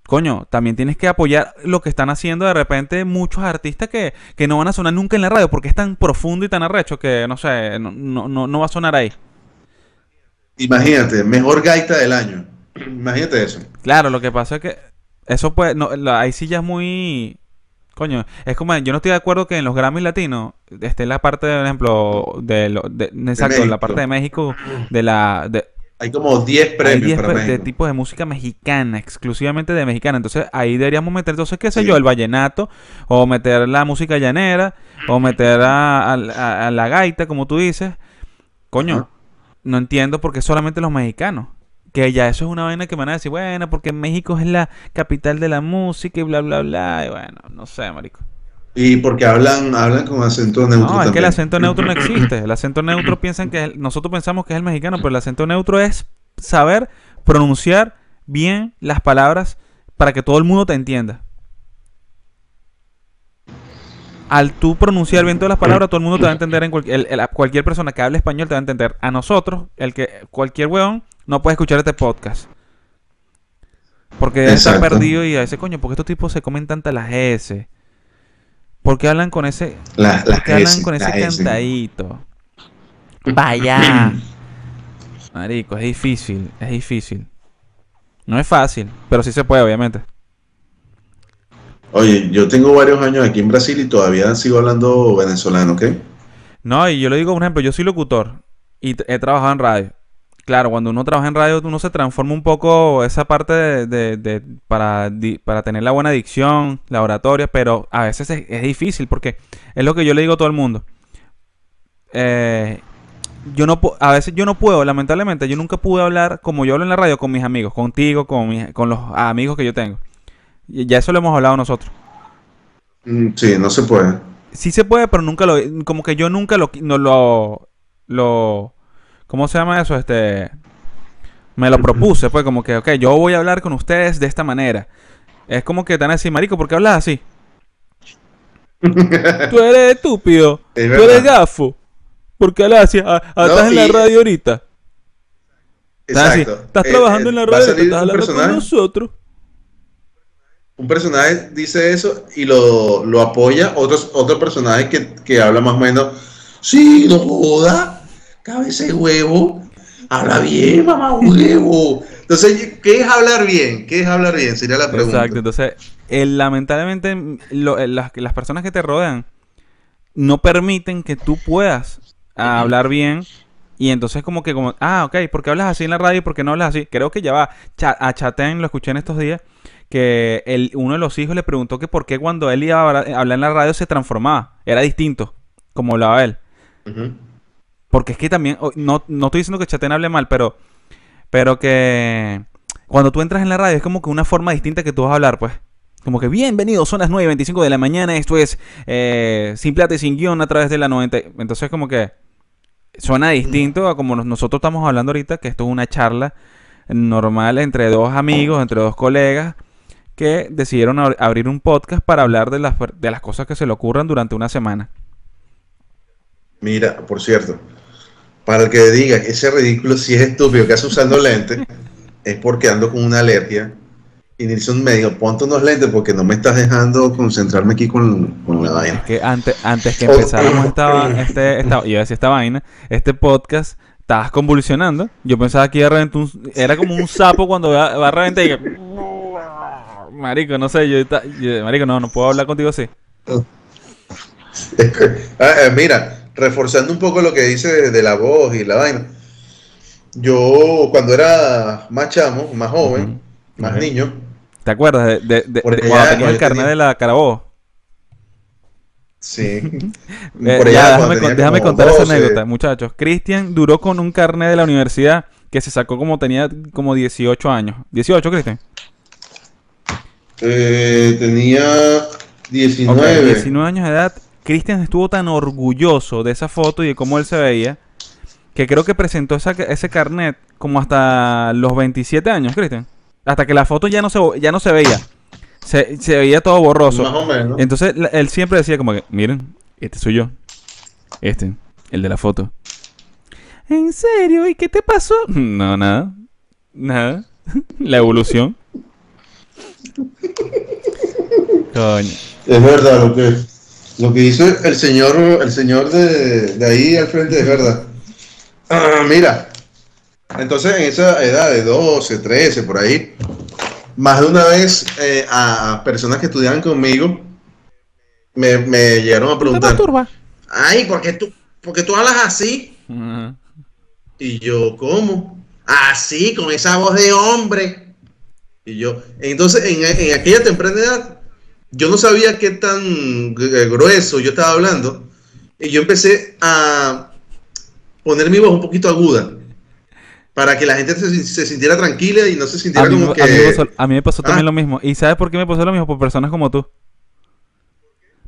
[0.07, 4.47] coño, también tienes que apoyar lo que están haciendo de repente muchos artistas que, que
[4.47, 6.99] no van a sonar nunca en la radio, porque es tan profundo y tan arrecho
[6.99, 9.11] que, no sé, no, no, no, no va a sonar ahí.
[10.57, 12.45] Imagínate, mejor gaita del año.
[12.85, 13.59] Imagínate eso.
[13.81, 14.77] Claro, lo que pasa es que
[15.27, 17.37] eso puede, no, la- ahí sí ya es muy
[17.95, 21.19] Coño, es como, yo no estoy de acuerdo que en los Grammys latinos esté la
[21.19, 24.53] parte, por ejemplo, de, lo, de, exacto, la parte de México,
[24.89, 25.65] de la, de,
[25.97, 30.17] hay como 10 premios Hay 10 para de tipos de música mexicana, exclusivamente de mexicana.
[30.17, 32.69] Entonces ahí deberíamos meter, entonces, qué sé yo, el vallenato,
[33.08, 34.75] o meter la música llanera,
[35.08, 37.93] o meter a, la gaita, como tú dices.
[38.69, 39.10] Coño,
[39.63, 41.47] no entiendo por qué solamente los mexicanos.
[41.93, 44.45] Que ya eso es una vaina que me van a decir, bueno, porque México es
[44.45, 47.05] la capital de la música y bla, bla, bla.
[47.05, 48.19] Y bueno, no sé, marico.
[48.77, 50.95] Y porque hablan, hablan con acento neutro.
[50.95, 52.39] No, es que el acento neutro no existe.
[52.39, 55.79] El acento neutro piensan que nosotros pensamos que es el mexicano, pero el acento neutro
[55.79, 56.05] es
[56.38, 56.89] saber
[57.23, 59.57] pronunciar bien las palabras
[59.95, 61.21] para que todo el mundo te entienda.
[64.27, 66.63] Al tú pronunciar bien todas las palabras, todo el mundo te va a entender.
[66.63, 68.97] En cualquier persona que hable español te va a entender.
[68.99, 72.49] A nosotros, el que cualquier weón no puede escuchar este podcast.
[74.19, 77.69] Porque está perdido y a ese coño, porque estos tipos se comen tantas las S
[78.85, 82.19] ¿Por qué hablan con ese, hablan con ese cantadito?
[83.25, 84.13] Vaya.
[85.33, 87.25] Marico, es difícil, es difícil.
[88.27, 90.03] No es fácil, pero sí se puede, obviamente.
[91.93, 95.83] Oye, yo tengo varios años aquí en Brasil y todavía sigo hablando venezolano, ¿ok?
[96.61, 98.43] No, y yo le digo, por ejemplo, yo soy locutor
[98.79, 99.94] y he trabajado en radio
[100.45, 105.12] claro, cuando uno trabaja en radio, uno se transforma un poco esa parte de, para,
[105.43, 109.38] para, tener la buena dicción, la oratoria, pero a veces es, difícil porque
[109.73, 110.86] es lo que yo le digo a todo el mundo.
[112.13, 112.79] Eh,
[113.53, 116.86] yo no a veces yo no puedo, lamentablemente, yo nunca pude hablar como yo hablo
[116.86, 119.99] en la radio con mis amigos, contigo, con, con los amigos que yo tengo.
[120.67, 121.91] Y ya eso lo hemos hablado nosotros.
[123.05, 124.19] Mm, sí, no se puede.
[124.51, 127.69] Sí se puede, pero nunca lo, como que yo nunca lo, no lo,
[128.08, 128.74] lo
[129.27, 129.95] ¿Cómo se llama eso?
[129.95, 130.51] Este.
[131.55, 134.43] Me lo propuse, pues, como que, ok, yo voy a hablar con ustedes de esta
[134.43, 134.88] manera.
[135.47, 137.21] Es como que te van a decir, Marico, ¿por qué hablas así?
[138.81, 140.59] Tú eres estúpido.
[140.73, 141.75] Tú eres gafo.
[142.38, 142.99] ¿Por qué hablas así?
[142.99, 144.63] Ah, ah, estás en la radio ahorita.
[146.07, 146.63] Exacto.
[146.65, 149.09] Estás, eh, trabajando eh, en la radio, estás hablando con nosotros.
[150.77, 155.75] Un personaje dice eso y lo, lo apoya otros, otro personaje que, que habla más
[155.75, 156.13] o menos.
[156.59, 158.04] Sí, no joda
[158.45, 159.67] cabeza de huevo,
[160.08, 162.03] habla bien, mamá huevo.
[162.21, 163.88] Entonces, ¿qué es hablar bien?
[163.88, 164.55] ¿Qué es hablar bien?
[164.55, 165.17] Sería la pregunta.
[165.17, 165.73] Exacto, entonces,
[166.10, 169.25] lamentablemente, las, personas que te rodean
[170.13, 171.99] no permiten que tú puedas
[172.36, 173.23] hablar bien.
[173.77, 176.21] Y entonces como que como, ah, ok, ¿por qué hablas así en la radio y
[176.21, 176.86] por qué no hablas así?
[176.86, 177.49] Creo que ya va,
[177.81, 179.41] a Chatén lo escuché en estos días,
[179.89, 183.19] que el, uno de los hijos le preguntó que por qué cuando él iba a
[183.19, 185.34] hablar en la radio se transformaba, era distinto,
[185.73, 186.38] como hablaba él.
[187.95, 190.58] Porque es que también, no, no estoy diciendo que Chatén hable mal, pero,
[191.29, 192.43] pero que
[192.88, 195.12] cuando tú entras en la radio es como que una forma distinta que tú vas
[195.12, 195.53] a hablar, pues.
[196.03, 199.75] Como que bienvenidos, son las 9 y 25 de la mañana, esto es eh, Sin
[199.75, 201.19] Plata y Sin Guión a través de la 90.
[201.39, 202.12] Entonces como que
[202.97, 206.34] suena distinto a como nosotros estamos hablando ahorita, que esto es una charla
[206.89, 209.55] normal entre dos amigos, entre dos colegas,
[210.15, 213.71] que decidieron abrir un podcast para hablar de las, de las cosas que se le
[213.71, 214.89] ocurran durante una semana.
[216.60, 217.58] Mira, por cierto,
[218.45, 221.60] para el que diga que ese ridículo si es estúpido que hace usando lentes,
[222.23, 223.73] es porque ando con una alergia.
[224.38, 228.36] Y Nilsson me dijo, ponte unos lentes porque no me estás dejando concentrarme aquí con,
[228.47, 228.97] la vaina.
[228.97, 233.13] Es que antes, antes que empezáramos esta, este, esta, iba a decir esta vaina, este
[233.13, 235.10] podcast, estabas convulsionando.
[235.23, 238.45] Yo pensaba que iba a reventar un, era como un sapo cuando va, a reventar
[238.45, 238.58] y
[240.12, 242.89] Marico, no sé, yo, Marico, no, no puedo hablar contigo así.
[243.27, 243.41] Ah,
[244.77, 249.07] eh, mira, reforzando un poco lo que dice de, la voz y la vaina.
[250.13, 253.19] Yo, cuando era más chamo, más joven,
[253.57, 254.13] más niño.
[254.63, 257.43] ¿Te acuerdas de, de, cuando tenías el carnet de la Carabobo?
[259.19, 259.61] Sí.
[260.37, 260.59] Eh,
[261.35, 262.91] déjame, contar esa anécdota, muchachos.
[262.95, 267.49] Cristian duró con un carnet de la universidad que se sacó como tenía como 18
[267.49, 267.77] años.
[267.93, 268.59] ¿18, Cristian?
[270.41, 271.63] Eh, tenía
[272.51, 273.23] 19.
[273.23, 274.13] 19 años de edad
[274.45, 277.79] Cristian estuvo tan orgulloso de esa foto y de cómo él se veía,
[278.53, 282.86] que creo que presentó ese carnet como hasta los 27 años, Cristian.
[283.25, 285.01] Hasta que la foto ya no se, ya no se veía.
[285.65, 287.01] Se, veía todo borroso.
[287.01, 287.60] Más o menos.
[287.60, 290.29] Entonces él siempre decía como que, miren, este soy yo.
[291.21, 291.55] Este,
[291.89, 292.51] el de la foto.
[293.67, 294.47] ¿En serio?
[294.47, 295.15] ¿Y qué te pasó?
[295.27, 296.13] No, nada.
[296.71, 297.25] Nada.
[297.79, 298.55] la evolución.
[301.73, 302.13] Coño.
[302.45, 303.54] Es verdad lo que es.
[303.97, 307.84] Lo que hizo el señor, el señor de, ahí al frente es verdad.
[308.69, 309.49] Ah, mira,
[310.38, 313.15] entonces en esa edad de 12, 13, por ahí,
[313.95, 317.21] más de una vez eh, a personas que estudiaban conmigo,
[318.34, 319.77] me, me llegaron a ¿Te preguntar,
[320.49, 321.31] ay, ¿por qué tú,
[321.62, 322.77] por qué tú hablas así?
[324.19, 325.41] Y yo, ¿cómo?
[325.65, 327.93] Así, con esa voz de hombre.
[328.65, 331.14] Y yo, entonces, en, en aquella temprana edad,
[331.75, 332.81] yo no sabía qué tan
[333.39, 335.03] eh, grueso yo estaba hablando.
[335.59, 337.11] Y yo empecé a
[338.03, 339.31] poner mi voz un poquito aguda.
[340.33, 343.21] Para que la gente se, se sintiera tranquila y no se sintiera como que...
[343.21, 344.51] a mí me pasó, a mí me pasó también Ah.
[344.51, 344.79] lo mismo.
[344.83, 345.88] ¿Y sabes por qué me pasó lo mismo?
[345.88, 346.65] Por personas como tú.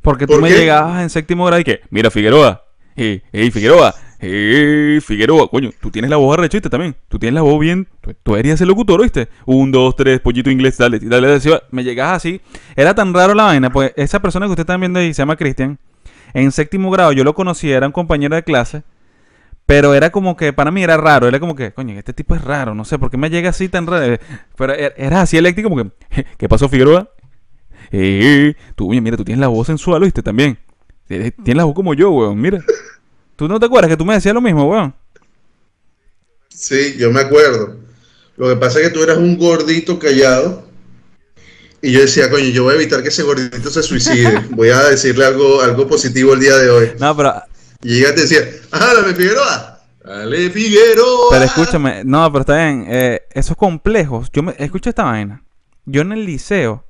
[0.00, 0.58] Porque tú ¿Por me qué?
[0.58, 2.64] llegabas en séptimo grado y que, mira, Figueroa,
[2.96, 6.96] hey, hey, Figueroa, hey, Figueroa, coño, tú tienes la voz arrechita también.
[7.08, 7.88] Tú tienes la voz bien.
[8.00, 9.28] Tú, tú deberías ser locutor, ¿oíste?
[9.46, 11.62] Un, dos, tres, pollito inglés, dale, dale, dale.
[11.70, 12.40] Me llegabas así.
[12.76, 15.36] Era tan raro la vaina, pues esa persona que ustedes están viendo ahí se llama
[15.36, 15.78] Cristian.
[16.34, 18.82] En séptimo grado yo lo conocí, era un compañero de clase.
[19.66, 22.42] Pero era como que, para mí era raro, era como que, coño, este tipo es
[22.42, 24.16] raro, no sé, ¿por qué me llega así tan raro?
[24.56, 27.10] Pero era era así eléctrico, como que, ¿qué pasó, Figueroa?
[27.90, 30.22] Eh, tú, mira, tú tienes la voz sensual, ¿viste?
[30.22, 30.58] También.
[31.06, 32.60] Tienes tienes la voz como yo, weón, mira.
[33.38, 34.92] ¿Tú no te acuerdas que tú me decías lo mismo, weón?
[36.48, 37.76] Sí, yo me acuerdo.
[38.36, 40.66] Lo que pasa es que tú eras un gordito callado.
[41.80, 44.42] Y yo decía, coño, yo voy a evitar que ese gordito se suicide.
[44.50, 46.90] Voy a decirle algo, algo positivo el día de hoy.
[46.98, 47.32] No, pero,
[47.80, 48.40] Y ella te decía,
[48.72, 49.84] ¡ah, Figueroa!
[50.04, 51.30] ¡Dale Figueroa!
[51.30, 55.44] pero escúchame, no, pero está bien, eh, esos complejos, yo me, escucha esta vaina.
[55.84, 56.84] Yo en el liceo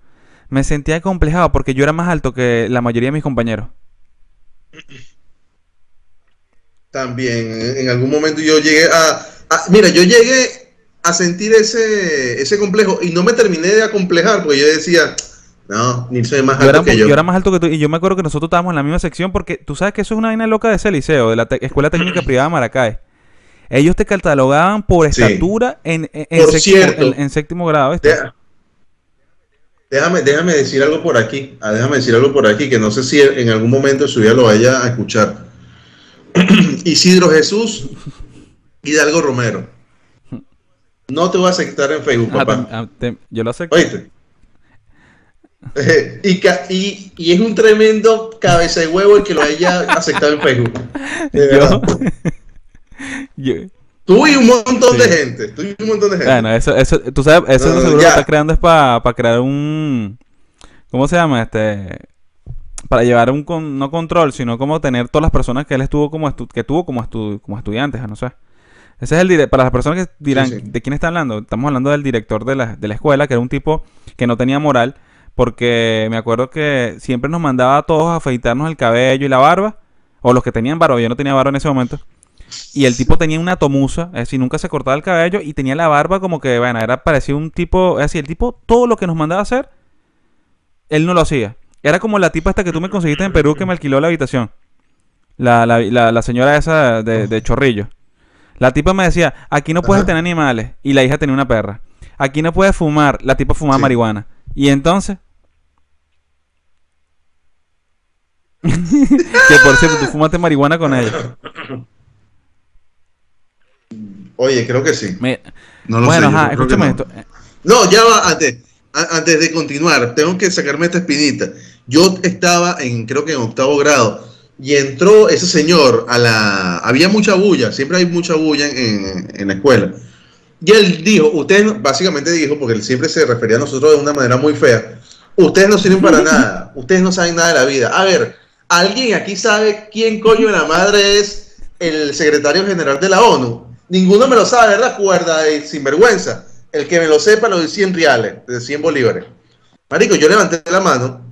[0.49, 3.69] me sentía acomplejado porque yo era más alto que la mayoría de mis compañeros.
[6.91, 9.11] También, en algún momento yo llegué a,
[9.51, 10.69] a- Mira, yo llegué
[11.03, 15.15] a sentir ese, ese complejo y no me terminé de acomplejar porque yo decía,
[15.69, 17.13] no, ni soy más Yo era, alto que yo yo.
[17.13, 18.99] era más alto que tú y yo me acuerdo que nosotros estábamos en la misma
[18.99, 21.47] sección porque tú sabes que eso es una vaina loca de ese liceo, de la
[21.61, 22.99] Escuela Técnica Privada Maracay.
[23.71, 25.23] Ellos te catalogaban por Sí.
[25.23, 27.15] estatura en, en- en Por séptimo, cierto.
[27.17, 27.97] en- séptimo grado.
[28.03, 28.35] Deja-
[29.91, 31.57] Déjame, déjame decir algo por aquí.
[31.61, 34.21] Ah, déjame decir algo por aquí que no sé si en algún momento de su
[34.21, 35.48] vida lo vaya a escuchar.
[36.85, 37.89] Isidro Jesús
[38.83, 39.67] Hidalgo Romero.
[41.09, 42.69] No te voy a aceptar en Facebook, Ah, papá.
[42.71, 43.75] ah, te- yo lo acepto.
[43.77, 44.11] Oíste.
[45.75, 46.21] Eh,
[46.71, 50.41] y, y, y es un tremendo cabeza de huevo el que lo haya aceptado en
[50.43, 50.73] Facebook.
[53.37, 53.55] Yo,
[54.05, 55.49] Tú y un montón de gente.
[55.49, 56.33] Tú y un montón de gente.
[56.33, 58.09] bueno, eso, eso, tú sabes, eso No, no, seguro ya.
[58.09, 60.19] lo está creando es para crear un,
[60.91, 61.43] ¿cómo se llama?
[61.43, 61.99] Este,
[62.89, 66.11] para llevar un, con- no control, sino como tener todas las personas que él estuvo
[66.11, 68.33] como estu- que tuvo como, estu- como estudiantes, no sé.
[69.01, 70.63] Ese es el para las personas que dirán, Sí, sí.
[70.65, 71.39] ¿de quién está hablando?
[71.39, 73.85] Estamos hablando del director de la, de la escuela, que era un tipo
[74.17, 74.97] que no tenía moral,
[75.37, 79.39] porque me acuerdo que siempre nos mandaba a todos a afeitarnos el cabello y la
[79.39, 79.79] barba,
[80.21, 82.01] o los que tenían barba, yo no tenía barba en ese momento.
[82.75, 85.77] Y el tipo tenía una tomuza, es decir, nunca se cortaba el cabello y tenía
[85.77, 88.97] la barba como que, bueno, era parecido un tipo, es decir, el tipo, todo lo
[88.97, 89.69] que nos mandaba a hacer,
[90.89, 91.57] él no lo hacía.
[91.83, 94.09] Era como la tipa esta que tú me conseguiste en Perú que me alquiló la
[94.09, 94.51] habitación.
[95.37, 97.89] La, la, la, la señora esa de, de Chorrillo.
[98.57, 100.07] La tipa me decía, aquí no puedes Ajá.
[100.07, 100.73] tener animales.
[100.83, 101.81] Y la hija tenía una perra.
[102.17, 103.19] Aquí no puedes fumar.
[103.23, 103.83] La tipa fumaba Sí.
[103.83, 104.27] marihuana.
[104.55, 105.19] Y entonces...
[108.63, 111.37] que por cierto, tú fumaste marihuana con ella.
[114.37, 115.17] Oye, creo que sí.
[115.21, 115.41] Me-
[115.87, 116.91] No lo bueno, sé, ajá, escúchame no.
[116.91, 117.07] esto.
[117.15, 117.25] Eh,
[117.65, 118.59] No, ya va, antes,
[118.93, 121.51] antes de continuar, tengo que sacarme esta espinita.
[121.87, 124.27] Yo estaba en, creo que en octavo grado,
[124.61, 126.79] y entró ese señor a la...
[126.79, 129.93] Había mucha bulla, siempre hay mucha bulla en, en- la escuela.
[130.65, 134.13] Y él dijo, ustedes, básicamente dijo, porque él siempre se refería a nosotros de una
[134.13, 134.99] manera muy fea,
[135.37, 137.89] ustedes no sirven para nada, ustedes no saben nada de la vida.
[137.97, 138.35] A ver,
[138.69, 143.65] ¿alguien aquí sabe quién coño de la madre es el secretario general de la ONU?
[143.89, 144.97] Ninguno me lo sabe, ¿verdad?
[144.97, 146.45] Cuerda de sinvergüenza.
[146.79, 149.25] El que me lo sepa lo de 100 reales, de 100 bolívares.
[149.91, 151.29] Marico, yo levanté la mano,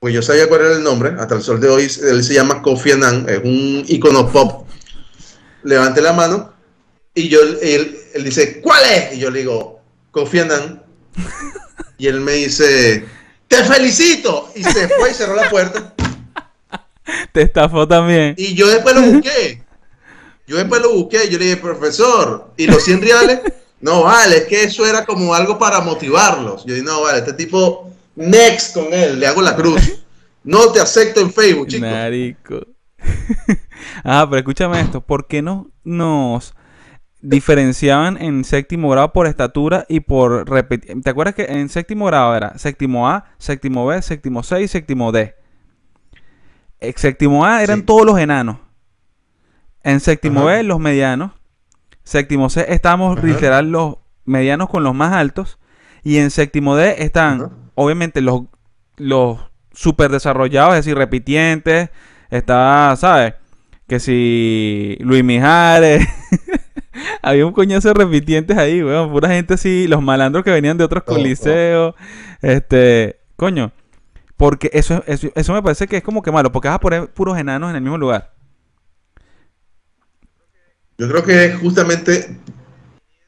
[0.00, 2.62] pues yo sabía cuál era el nombre, hasta el sol de hoy él se llama
[2.62, 4.66] Kofi Annan, es un icono pop.
[5.62, 6.54] Levanté la mano
[7.14, 9.14] y yo, él, él dice, ¿cuál es?
[9.14, 10.82] Y yo le digo, Kofi Annan.
[11.98, 13.04] Y él me dice,
[13.48, 14.50] te felicito.
[14.54, 15.94] Y se fue y cerró la puerta.
[17.32, 18.34] Te estafó también.
[18.38, 19.62] Y yo después lo busqué.
[20.46, 21.28] Yo después lo busqué.
[21.28, 23.40] Yo le dije, profesor, ¿y los 100 reales?
[23.82, 26.64] No, vale, es que eso era como algo para motivarlos.
[26.64, 30.04] Yo dije, no, vale, este tipo, next con él, le hago la cruz.
[30.44, 31.84] No te acepto en Facebook, chico.
[31.86, 32.66] Marico.
[34.04, 35.00] ah, pero escúchame esto.
[35.00, 36.54] ¿Por qué no nos
[37.20, 41.00] diferenciaban en séptimo grado por estatura y por repetir?
[41.02, 45.10] ¿Te acuerdas que en séptimo grado era séptimo A, séptimo B, séptimo C y séptimo
[45.12, 45.34] D?
[46.80, 47.84] En séptimo A eran Sí.
[47.86, 48.58] todos los enanos.
[49.82, 50.50] En séptimo Ajá.
[50.50, 51.32] B los medianos.
[52.04, 53.26] Séptimo C estábamos Ajá.
[53.26, 55.58] literal los medianos con los más altos.
[56.02, 57.50] Y en séptimo D están, Ajá.
[57.74, 58.42] obviamente, los,
[58.96, 59.38] los
[59.72, 61.90] súper desarrollados, es decir, repitientes.
[62.30, 63.34] Estaba, ¿sabes?
[63.86, 66.06] Que si Luis Mijares.
[67.22, 69.10] Había un coñazo de repitientes ahí, weón.
[69.10, 71.94] Pura gente así, los malandros que venían de otros coliseos.
[72.40, 73.72] Este, coño.
[74.36, 77.12] Porque eso, eso, eso me parece que es como que malo, porque vas a poner
[77.12, 78.32] puros enanos en el mismo lugar.
[81.02, 82.38] Yo creo que es justamente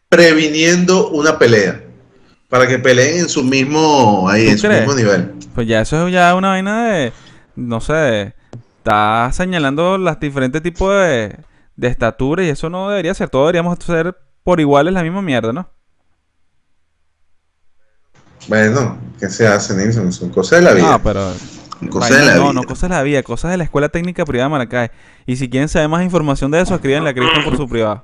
[0.08, 1.82] previniendo una pelea.
[2.48, 4.80] Para que peleen en su mismo, ahí, ¿Tú en su crees?
[4.82, 5.34] mismo nivel.
[5.56, 7.12] Pues ya eso es ya una vaina de,
[7.56, 8.32] no sé,
[8.78, 11.36] está señalando los diferentes tipos de,
[11.74, 13.28] de estatura y eso no debería ser.
[13.28, 15.68] Todos deberíamos ser por iguales la misma mierda, ¿no?
[18.46, 20.12] Bueno, ¿qué se hace, Nilsson?
[20.12, 20.90] Son cosas de la vida.
[20.92, 21.32] No, pero...
[21.88, 22.52] Cosas de la no, vida.
[22.52, 24.88] no, cosas de la vida, cosas de la Escuela Técnica Privada de Maracay.
[25.26, 28.02] Y si quieren saber más información de eso, escriban a Cristian por su privado.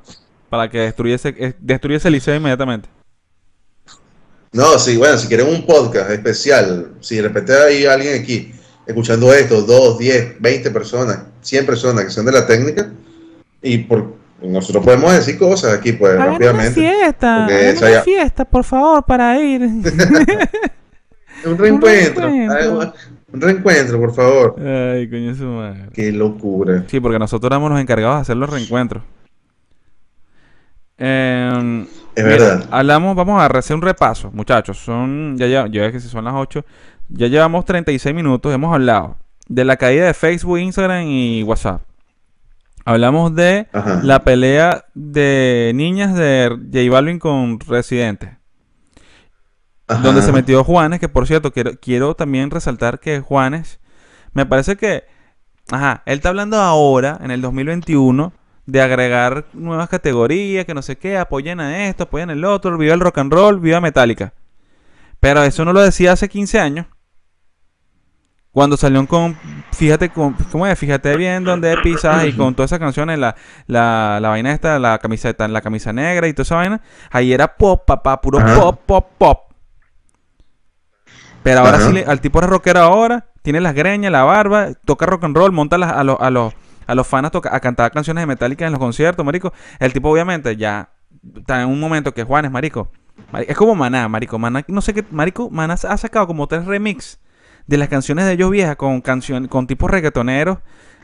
[0.49, 2.89] Para que destruyese, eh, destruyese el liceo inmediatamente.
[4.53, 8.53] No, sí, bueno, si quieren un podcast especial, si de repente hay alguien aquí
[8.87, 12.91] escuchando esto, 2, 10, 20 personas, 100 personas que son de la técnica,
[13.63, 16.81] y por nosotros podemos decir cosas aquí, pues rápidamente.
[16.81, 19.61] fiesta, hagan esa una ya- fiesta, por favor, para ir.
[21.45, 22.93] Un reencuentro, reencuentro.
[23.33, 24.57] Un- reencuentro, por favor.
[24.59, 25.89] Ay, coño su madre.
[25.93, 26.85] Qué locura.
[26.89, 29.03] Sí, porque nosotros éramos los encargados de hacer los reencuentros.
[30.99, 32.69] Eh, Es mira, verdad.
[32.71, 34.79] Hablamos, vamos a hacer un repaso, muchachos.
[34.79, 36.65] Son, ya, ya, ya que si son las 8,
[37.09, 38.53] ya llevamos 36 minutos.
[38.53, 39.17] Hemos hablado
[39.49, 41.83] de la caída de Facebook, Instagram y WhatsApp.
[42.85, 44.01] Hablamos de Ajá.
[44.03, 48.39] la pelea de niñas de J Balvin con Residente.
[49.91, 50.03] Ajá.
[50.03, 53.81] Donde se metió Juanes, que por cierto, quiero, quiero también resaltar que Juanes,
[54.33, 55.05] me parece que,
[55.71, 58.33] ajá, él está hablando ahora, en el 2021,
[58.67, 62.95] de agregar nuevas categorías, que no sé qué, apoyen a esto, apoyen el otro, viva
[62.95, 64.33] el rock and roll, viva Metallica.
[65.19, 66.87] Pero eso no lo decía hace 15 años.
[68.53, 69.37] Cuando salió con,
[69.73, 70.77] fíjate, con, ¿cómo es?
[70.77, 73.37] Fíjate bien dónde pisas y con todas esas canciones, la,
[73.67, 76.81] la, la vaina esta, la camiseta, la camisa negra y toda esa vaina,
[77.11, 78.61] ahí era pop, papá, puro Ajá.
[78.61, 79.50] pop, pop, pop.
[81.43, 81.87] Pero ahora Ajá.
[81.87, 85.37] sí, le- al tipo es rockero ahora, tiene las greñas, la barba, toca rock and
[85.37, 86.53] roll, monta las- a los, a los,
[86.87, 89.53] a los fans a, toca- a cantar canciones de Metallica en los conciertos, marico.
[89.79, 90.91] El tipo obviamente ya
[91.37, 92.91] está en un momento que Juan es marico.
[93.33, 94.39] Mari- Es como Maná, marico.
[94.39, 97.19] Maná, no sé qué, marico, Maná ha sacado como tres remix
[97.67, 100.59] de las canciones de ellos viejas con canciones, con tipos reggaetoneros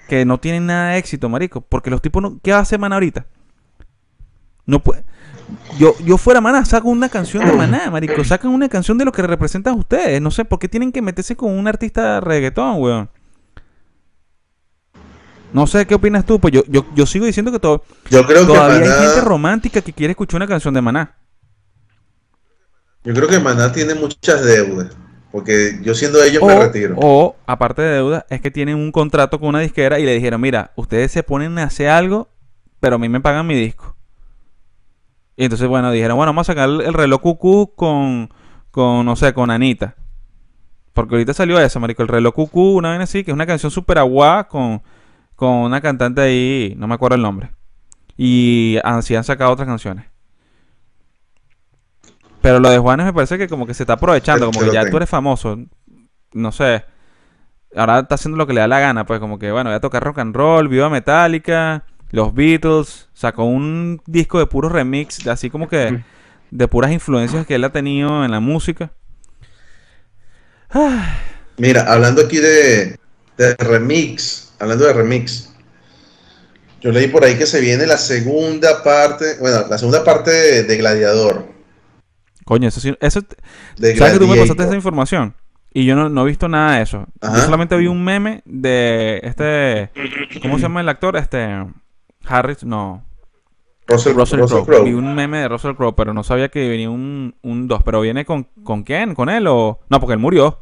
[0.09, 1.61] que no tienen nada de éxito, marico.
[1.63, 3.27] Porque los tipos no, ¿qué hacer Maná ahorita?
[4.67, 5.05] No puede.
[5.79, 8.25] Yo, yo fuera Maná, saco una canción de Maná, marico.
[8.25, 10.21] Sacan una canción de lo que representan ustedes.
[10.21, 13.11] No sé por qué tienen que meterse con un artista de reggaetón, weón.
[15.53, 18.41] No sé qué opinas tú, pues yo, yo, yo sigo diciendo que todo, Yo creo
[18.41, 21.15] que todavía hay Maná, gente romántica que quiere escuchar una canción de Maná.
[23.05, 24.97] yo creo que Maná tiene muchas deudas.
[25.31, 26.95] Porque yo siendo ellos me retiro.
[26.99, 30.41] o, aparte de deuda, es que tienen un contrato con una disquera y le dijeron,
[30.41, 32.31] mira, ustedes se ponen a hacer algo,
[32.81, 33.96] pero a mí me pagan mi disco.
[35.37, 38.31] Y entonces, bueno, dijeron, bueno, vamos a sacar el, el reloj cucú con,
[38.71, 39.97] con, no sé, con Anita.
[40.95, 43.71] Porque ahorita salió eso, marico, el reloj cucú, una vez así, que es una canción
[43.71, 44.83] súper aguada con,
[45.35, 47.51] con una cantante ahí, no me acuerdo el nombre.
[48.17, 50.07] Y así han sacado otras canciones.
[52.41, 54.89] Pero lo de Juanes me parece que como que se está aprovechando, como que ya
[54.89, 55.59] tú eres famoso.
[56.33, 56.85] No sé.
[57.75, 59.81] Ahora está haciendo lo que le da la gana, pues como que bueno, voy a
[59.81, 65.31] tocar rock and roll, viva Metallica, los Beatles, sacó un disco de puros remix, de
[65.31, 65.97] así como que
[66.51, 68.93] de puras influencias que él ha tenido en la música.
[70.71, 71.23] Ah,
[71.59, 72.99] Mira, hablando aquí de,
[73.37, 75.53] de remix, hablando de remix,
[76.81, 80.63] yo leí por ahí que se viene la segunda parte, bueno, la segunda parte de,
[80.65, 81.55] de Gladiador.
[82.45, 83.21] coño, eso sí, eso
[83.77, 84.67] De ¿Sabes que tú me pasaste Gladiator.
[84.67, 85.35] esa información?
[85.73, 87.07] Y yo no, no he visto nada de eso.
[87.33, 89.93] Yo solamente vi un meme de este.
[90.41, 91.17] ¿Cómo se llama el actor?
[91.17, 91.49] Este.
[92.27, 93.05] Harris, no.
[93.89, 94.67] Russell, Russell, Russell Crowe.
[94.67, 94.85] Crowe.
[94.85, 97.83] Vi un meme de Russell Crowe, pero no sabía que venía un 2.
[97.85, 99.15] pero viene con, con quién?
[99.15, 99.79] ¿Con él o.?
[99.89, 100.59] No, porque él murió.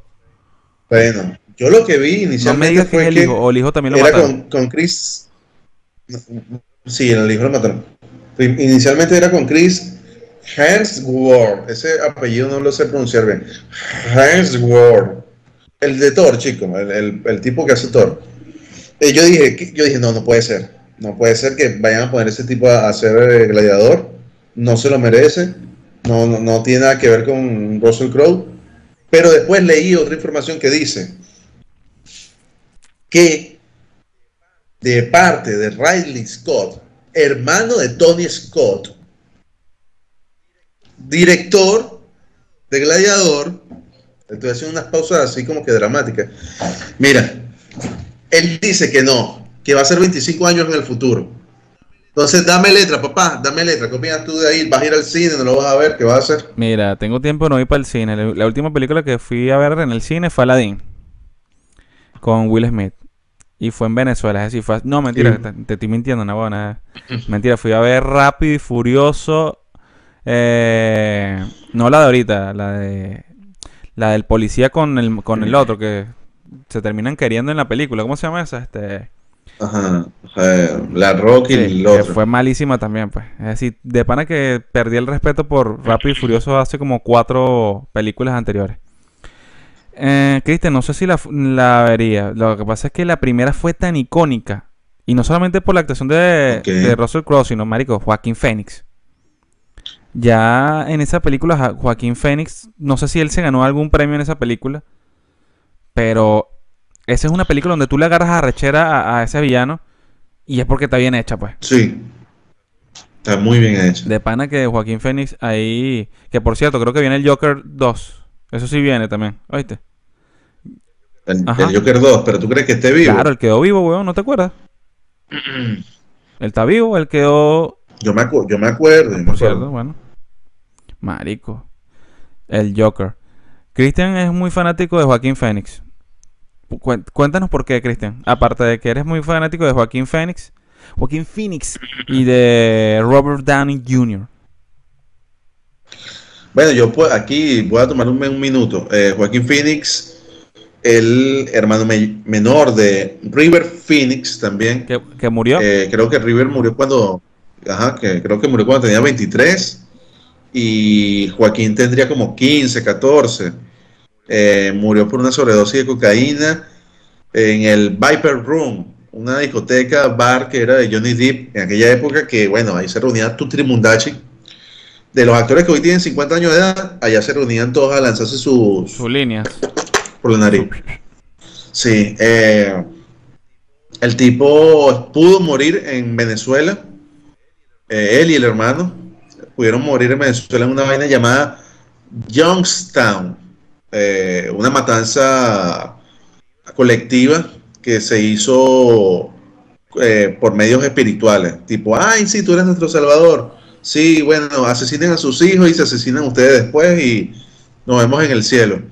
[0.91, 3.51] Bueno, yo lo que vi No me inicialmente que fue es el que hijo, o
[3.51, 4.41] el hijo también lo era mataron.
[4.43, 5.31] con, con Chris.
[6.87, 7.85] Sí, el hijo lo mataron.
[8.39, 9.97] Inicialmente era con Chris
[10.57, 11.71] Hemsworth.
[11.71, 13.45] Ese apellido no lo sé pronunciar bien.
[14.15, 15.25] Hemsworth.
[15.81, 16.67] El de Thor, chico.
[16.79, 18.21] El, el- el tipo que hace Thor.
[19.01, 20.71] Eh, yo dije, yo dije, no, no puede ser.
[20.99, 24.11] No puede ser que vayan a poner ese tipo a hacer eh, gladiador.
[24.55, 25.55] No se lo merece.
[26.05, 28.47] No, no, no tiene nada que ver con Russell Crowe.
[29.11, 31.15] Pero después leí otra información que dice
[33.09, 33.59] que
[34.81, 36.83] de parte de Riley Scott,
[37.13, 38.97] hermano de Tony Scott,
[40.99, 42.01] director
[42.71, 43.63] de Gladiador,
[44.29, 46.29] Estoy haciendo unas pausas así como que dramáticas.
[46.99, 47.35] Mira,
[48.31, 51.29] él dice que no, que va a ser 25 años en el futuro.
[52.09, 53.89] Entonces, dame letra, papá, dame letra.
[53.91, 54.69] ¿Qué opinas tú de ahí?
[54.69, 55.33] ¿Vas a ir al cine?
[55.39, 55.97] ¿No lo vas a ver?
[55.97, 56.51] ¿Qué vas a hacer?
[56.55, 58.35] Mira, tengo tiempo de no ir para el cine.
[58.37, 60.81] La, última película que fui a ver en el cine fue Aladdin.
[62.21, 62.95] Con Will Smith.
[63.59, 64.45] Y fue en Venezuela.
[64.45, 64.81] Es decir, fue...
[64.85, 65.43] No, mentira, Sí.
[65.43, 66.83] te, te estoy mintiendo, no, nada.
[67.27, 69.61] Mentira, fui a ver Rápido y Furioso.
[70.25, 73.25] eh, no la de ahorita, la de...
[73.97, 76.07] La del policía con el, con el otro, que
[76.69, 78.03] se terminan queriendo en la película.
[78.03, 78.59] ¿Cómo se llama esa?
[78.59, 79.11] Este...
[79.61, 80.07] Ajá.
[80.93, 82.15] la Rock y Sí, el que otro.
[82.15, 83.25] fue malísima también, pues.
[83.39, 87.89] Es decir, de pana que perdí el respeto por Rápido y Furioso hace como cuatro
[87.93, 88.79] películas anteriores.
[89.97, 92.33] Eh, Cristian, no sé si la, la vería.
[92.35, 94.71] Lo que pasa es que la primera fue tan icónica.
[95.07, 98.85] Y no solamente por la actuación de, Russell Crowe, sino, marico, Joaquín Phoenix.
[100.15, 104.21] Ya en esa película, Joaquín Phoenix, no sé si él se ganó algún premio en
[104.21, 104.85] esa película,
[105.93, 106.49] pero
[107.07, 109.81] esa es una película donde tú le agarras a rechera a, a ese villano
[110.47, 111.55] y es porque está bien hecha, pues.
[111.61, 112.01] Sí.
[113.17, 114.07] Está muy bien hecho.
[114.09, 116.11] De pana que Joaquín Phoenix ahí.
[116.31, 118.25] Que por cierto, creo que viene el Joker 2.
[118.53, 119.39] Eso sí viene también.
[119.49, 119.79] ¿Oíste?
[121.27, 123.15] El, Joker 2, pero tú crees que esté vivo.
[123.15, 124.53] Claro, él quedó vivo, weón, ¿no te acuerdas?
[125.31, 125.85] él
[126.39, 127.79] está vivo, él quedó.
[128.01, 129.13] Yo me, acu- yo me acuerdo.
[129.13, 129.55] yo me Por acuerdo.
[129.57, 129.95] cierto, bueno.
[131.01, 131.67] Marico.
[132.47, 133.15] El Joker.
[133.73, 135.83] Cristian es muy fanático de Joaquín Phoenix.
[136.81, 138.23] Cué- Cuéntanos por qué, Cristian.
[138.27, 140.53] Aparte de que eres muy fanático de Joaquín Phoenix.
[140.97, 144.29] Joaquín Phoenix y de Robert Downey Jr.
[146.53, 148.87] Bueno, yo aquí voy a tomar un, un minuto.
[148.93, 150.19] Eh, Joaquín Phoenix,
[150.83, 154.87] el hermano me- menor de River Phoenix también.
[154.87, 155.59] Que, que murió.
[155.61, 157.21] Eh, creo que River murió cuando,
[157.69, 159.81] ajá, que creo que murió cuando tenía 23
[160.53, 163.53] y Joaquín tendría como 15, 14.
[164.29, 166.67] Eh, murió por una sobredosis de cocaína
[167.33, 172.27] en el Viper Room, una discoteca, bar que era de Johnny Depp en aquella época
[172.27, 174.15] que, bueno, ahí se reunía tu trimundachi.
[175.13, 178.01] De los actores que hoy tienen 50 años de edad, allá se reunían todos a
[178.01, 179.45] lanzarse sus Su línea.
[180.21, 180.69] por la nariz.
[181.71, 182.83] Sí, eh,
[184.01, 186.79] el tipo pudo morir en Venezuela.
[187.89, 188.93] Eh, él y el hermano
[189.55, 191.61] pudieron morir en Venezuela en una vaina llamada
[192.29, 193.37] Youngstown,
[193.97, 195.95] eh, una matanza
[196.75, 197.49] colectiva
[197.81, 199.31] que se hizo
[200.03, 201.65] eh, por medios espirituales.
[201.65, 203.55] Tipo, ay, sí, tú eres nuestro salvador.
[203.83, 207.35] Sí, bueno, asesinen a sus hijos y se asesinan ustedes después y
[207.87, 208.83] nos vemos en el cielo.